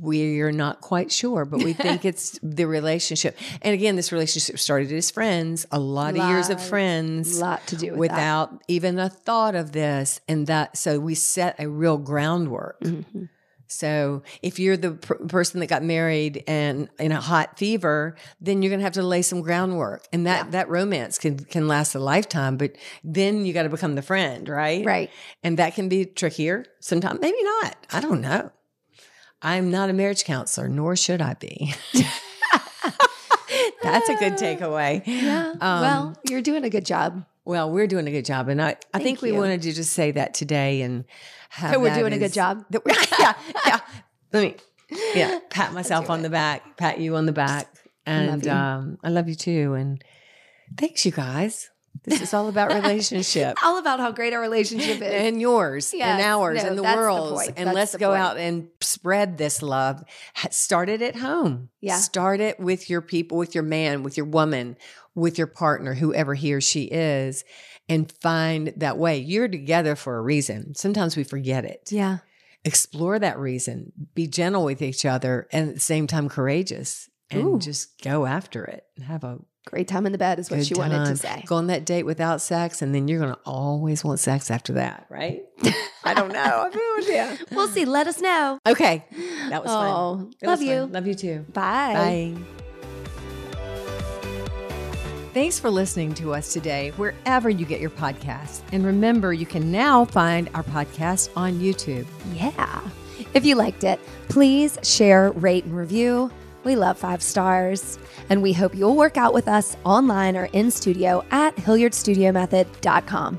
we're 0.00 0.52
not 0.52 0.82
quite 0.82 1.10
sure, 1.10 1.46
but 1.46 1.62
we 1.64 1.72
think 1.84 2.04
it's 2.04 2.38
the 2.42 2.66
relationship. 2.66 3.36
And 3.62 3.72
again, 3.72 3.96
this 3.96 4.12
relationship 4.12 4.58
started 4.58 4.92
as 4.92 5.10
friends, 5.10 5.64
a 5.72 5.78
lot 5.78 6.10
of 6.18 6.28
years 6.28 6.50
of 6.50 6.58
Lot- 6.58 6.66
friends 6.68 7.38
lot 7.40 7.66
to 7.68 7.76
do 7.76 7.90
with 7.92 7.98
without 7.98 8.62
even 8.68 8.98
a 8.98 9.08
thought 9.08 9.54
of 9.54 9.72
this 9.72 10.20
and 10.28 10.46
that 10.48 10.76
so 10.76 11.00
we 11.00 11.14
set 11.14 11.56
a 11.58 11.66
real 11.68 11.96
groundwork 11.96 12.78
that. 12.80 13.24
So 13.66 14.22
if 14.42 14.58
you're 14.58 14.76
the 14.76 14.92
per- 14.92 15.16
person 15.26 15.60
that 15.60 15.66
got 15.66 15.82
married 15.82 16.44
and 16.46 16.88
in 16.98 17.12
a 17.12 17.20
hot 17.20 17.58
fever 17.58 18.16
then 18.40 18.62
you're 18.62 18.70
going 18.70 18.78
to 18.80 18.84
have 18.84 18.92
to 18.94 19.02
lay 19.02 19.22
some 19.22 19.40
groundwork 19.40 20.06
and 20.12 20.26
that 20.26 20.46
Yeah. 20.46 20.50
that 20.50 20.68
romance 20.68 21.18
can 21.18 21.38
can 21.38 21.66
last 21.68 21.94
a 21.94 21.98
lifetime 21.98 22.56
but 22.56 22.72
then 23.02 23.44
you 23.46 23.52
got 23.52 23.62
to 23.64 23.68
become 23.68 23.94
the 23.94 24.02
friend 24.02 24.48
right 24.48 24.84
Right. 24.84 25.10
and 25.42 25.58
that 25.58 25.74
can 25.74 25.88
be 25.88 26.04
trickier 26.04 26.64
sometimes 26.80 27.20
maybe 27.20 27.42
not 27.42 27.76
i 27.92 28.00
don't 28.00 28.20
know 28.20 28.50
i'm 29.42 29.70
not 29.70 29.90
a 29.90 29.92
marriage 29.92 30.24
counselor 30.24 30.68
nor 30.68 30.94
should 30.96 31.22
i 31.22 31.34
be 31.34 31.74
that's 33.82 34.08
a 34.08 34.14
good 34.16 34.34
takeaway 34.44 35.02
Yeah. 35.06 35.52
Um, 35.60 35.80
well, 35.80 36.16
you're 36.28 36.42
doing 36.42 36.64
a 36.64 36.70
good 36.70 36.84
job. 36.86 37.24
Well, 37.44 37.70
we're 37.70 37.86
doing 37.86 38.06
a 38.08 38.10
good 38.10 38.24
job, 38.24 38.48
and 38.48 38.60
I, 38.60 38.76
I 38.92 39.00
think 39.00 39.20
we 39.20 39.30
you. 39.30 39.36
wanted 39.36 39.62
to 39.62 39.72
just 39.72 39.92
say 39.92 40.10
that 40.12 40.34
today 40.34 40.82
and 40.82 41.04
have 41.50 41.72
That 41.72 41.80
we're 41.80 41.94
doing 41.94 42.12
a 42.12 42.18
good 42.18 42.32
job. 42.32 42.64
yeah, 43.18 43.34
yeah. 43.66 43.80
Let 44.32 44.42
me, 44.42 44.56
yeah, 45.14 45.38
pat 45.50 45.72
myself 45.72 46.08
on 46.10 46.20
it. 46.20 46.22
the 46.22 46.30
back, 46.30 46.76
pat 46.76 46.98
you 46.98 47.16
on 47.16 47.26
the 47.26 47.32
back, 47.32 47.68
and 48.06 48.44
you. 48.44 48.50
um, 48.50 48.98
I 49.04 49.10
love 49.10 49.28
you 49.28 49.34
too. 49.34 49.74
And 49.74 50.02
thanks, 50.76 51.04
you 51.04 51.12
guys. 51.12 51.70
This 52.02 52.20
is 52.20 52.34
all 52.34 52.48
about 52.48 52.72
relationship. 52.82 53.56
All 53.64 53.78
about 53.78 54.00
how 54.00 54.12
great 54.12 54.32
our 54.34 54.40
relationship 54.40 54.96
is. 54.96 55.02
And 55.02 55.40
yours 55.40 55.94
and 55.94 56.20
ours 56.20 56.62
no, 56.62 56.68
and 56.68 56.78
the 56.78 56.82
that's 56.82 56.94
the 56.96 57.00
world's. 57.00 57.48
And 57.48 57.66
That's 57.68 57.74
let's 57.74 57.96
go 57.96 58.08
point. 58.10 58.20
out 58.20 58.36
and 58.36 58.68
spread 58.80 59.38
this 59.38 59.62
love. 59.62 60.02
Start 60.50 60.88
it 60.88 61.00
at 61.02 61.16
home. 61.16 61.70
Yeah. 61.80 61.96
Start 61.96 62.40
it 62.40 62.60
with 62.60 62.90
your 62.90 63.00
people, 63.00 63.38
with 63.38 63.54
your 63.54 63.64
man, 63.64 64.02
with 64.02 64.16
your 64.16 64.26
woman, 64.26 64.76
with 65.14 65.38
your 65.38 65.46
partner, 65.46 65.94
whoever 65.94 66.34
he 66.34 66.52
or 66.52 66.60
she 66.60 66.84
is, 66.84 67.44
and 67.88 68.12
find 68.20 68.72
that 68.76 68.98
way. 68.98 69.18
You're 69.18 69.48
together 69.48 69.94
for 69.96 70.18
a 70.18 70.22
reason. 70.22 70.74
Sometimes 70.74 71.16
we 71.16 71.24
forget 71.24 71.64
it. 71.64 71.88
yeah. 71.90 72.18
Explore 72.66 73.18
that 73.18 73.38
reason. 73.38 73.92
Be 74.14 74.26
gentle 74.26 74.64
with 74.64 74.80
each 74.80 75.04
other 75.04 75.46
and 75.52 75.68
at 75.68 75.74
the 75.74 75.80
same 75.80 76.06
time 76.06 76.30
courageous. 76.30 77.10
And 77.30 77.44
Ooh. 77.46 77.58
just 77.58 78.00
go 78.02 78.24
after 78.24 78.64
it. 78.64 78.84
and 78.96 79.04
Have 79.04 79.22
a 79.22 79.38
Great 79.66 79.88
time 79.88 80.04
in 80.06 80.12
the 80.12 80.18
bed 80.18 80.38
is 80.38 80.50
what 80.50 80.58
good 80.58 80.66
she 80.66 80.74
wanted 80.74 81.06
to 81.06 81.16
say. 81.16 81.42
Go 81.46 81.56
on 81.56 81.68
that 81.68 81.86
date 81.86 82.02
without 82.04 82.40
sex, 82.42 82.82
and 82.82 82.94
then 82.94 83.08
you're 83.08 83.18
going 83.18 83.32
to 83.32 83.40
always 83.46 84.04
want 84.04 84.20
sex 84.20 84.50
after 84.50 84.74
that, 84.74 85.06
right? 85.08 85.42
I 86.04 86.12
don't 86.12 86.32
know. 86.32 86.38
I 86.38 86.64
have 86.64 86.74
no 86.74 86.96
idea. 86.98 87.38
We'll 87.50 87.68
see. 87.68 87.84
Let 87.86 88.06
us 88.06 88.20
know. 88.20 88.58
Okay, 88.66 89.04
that 89.48 89.62
was 89.64 89.72
fun. 89.72 89.90
oh, 89.90 90.30
It 90.42 90.46
love 90.46 90.58
was 90.60 90.68
you. 90.68 90.80
fun. 90.80 90.92
Love 90.92 91.06
you 91.06 91.14
too. 91.14 91.46
Bye. 91.54 91.94
Bye. 91.94 92.34
Thanks 95.32 95.58
for 95.58 95.68
listening 95.70 96.14
to 96.14 96.32
us 96.32 96.52
today, 96.52 96.90
wherever 96.96 97.50
you 97.50 97.66
get 97.66 97.80
your 97.80 97.90
podcasts. 97.90 98.60
And 98.70 98.84
remember, 98.86 99.32
you 99.32 99.46
can 99.46 99.72
now 99.72 100.04
find 100.04 100.48
our 100.54 100.62
podcast 100.62 101.30
on 101.36 101.54
YouTube. 101.54 102.06
Yeah. 102.34 102.80
If 103.32 103.44
you 103.44 103.56
liked 103.56 103.82
it, 103.82 103.98
please 104.28 104.78
share, 104.84 105.32
rate, 105.32 105.64
and 105.64 105.76
review. 105.76 106.30
We 106.64 106.76
love 106.76 106.98
five 106.98 107.22
stars. 107.22 107.98
And 108.30 108.42
we 108.42 108.52
hope 108.52 108.74
you'll 108.74 108.96
work 108.96 109.16
out 109.16 109.34
with 109.34 109.48
us 109.48 109.76
online 109.84 110.36
or 110.36 110.46
in 110.46 110.70
studio 110.70 111.24
at 111.30 111.54
HilliardStudioMethod.com. 111.56 113.38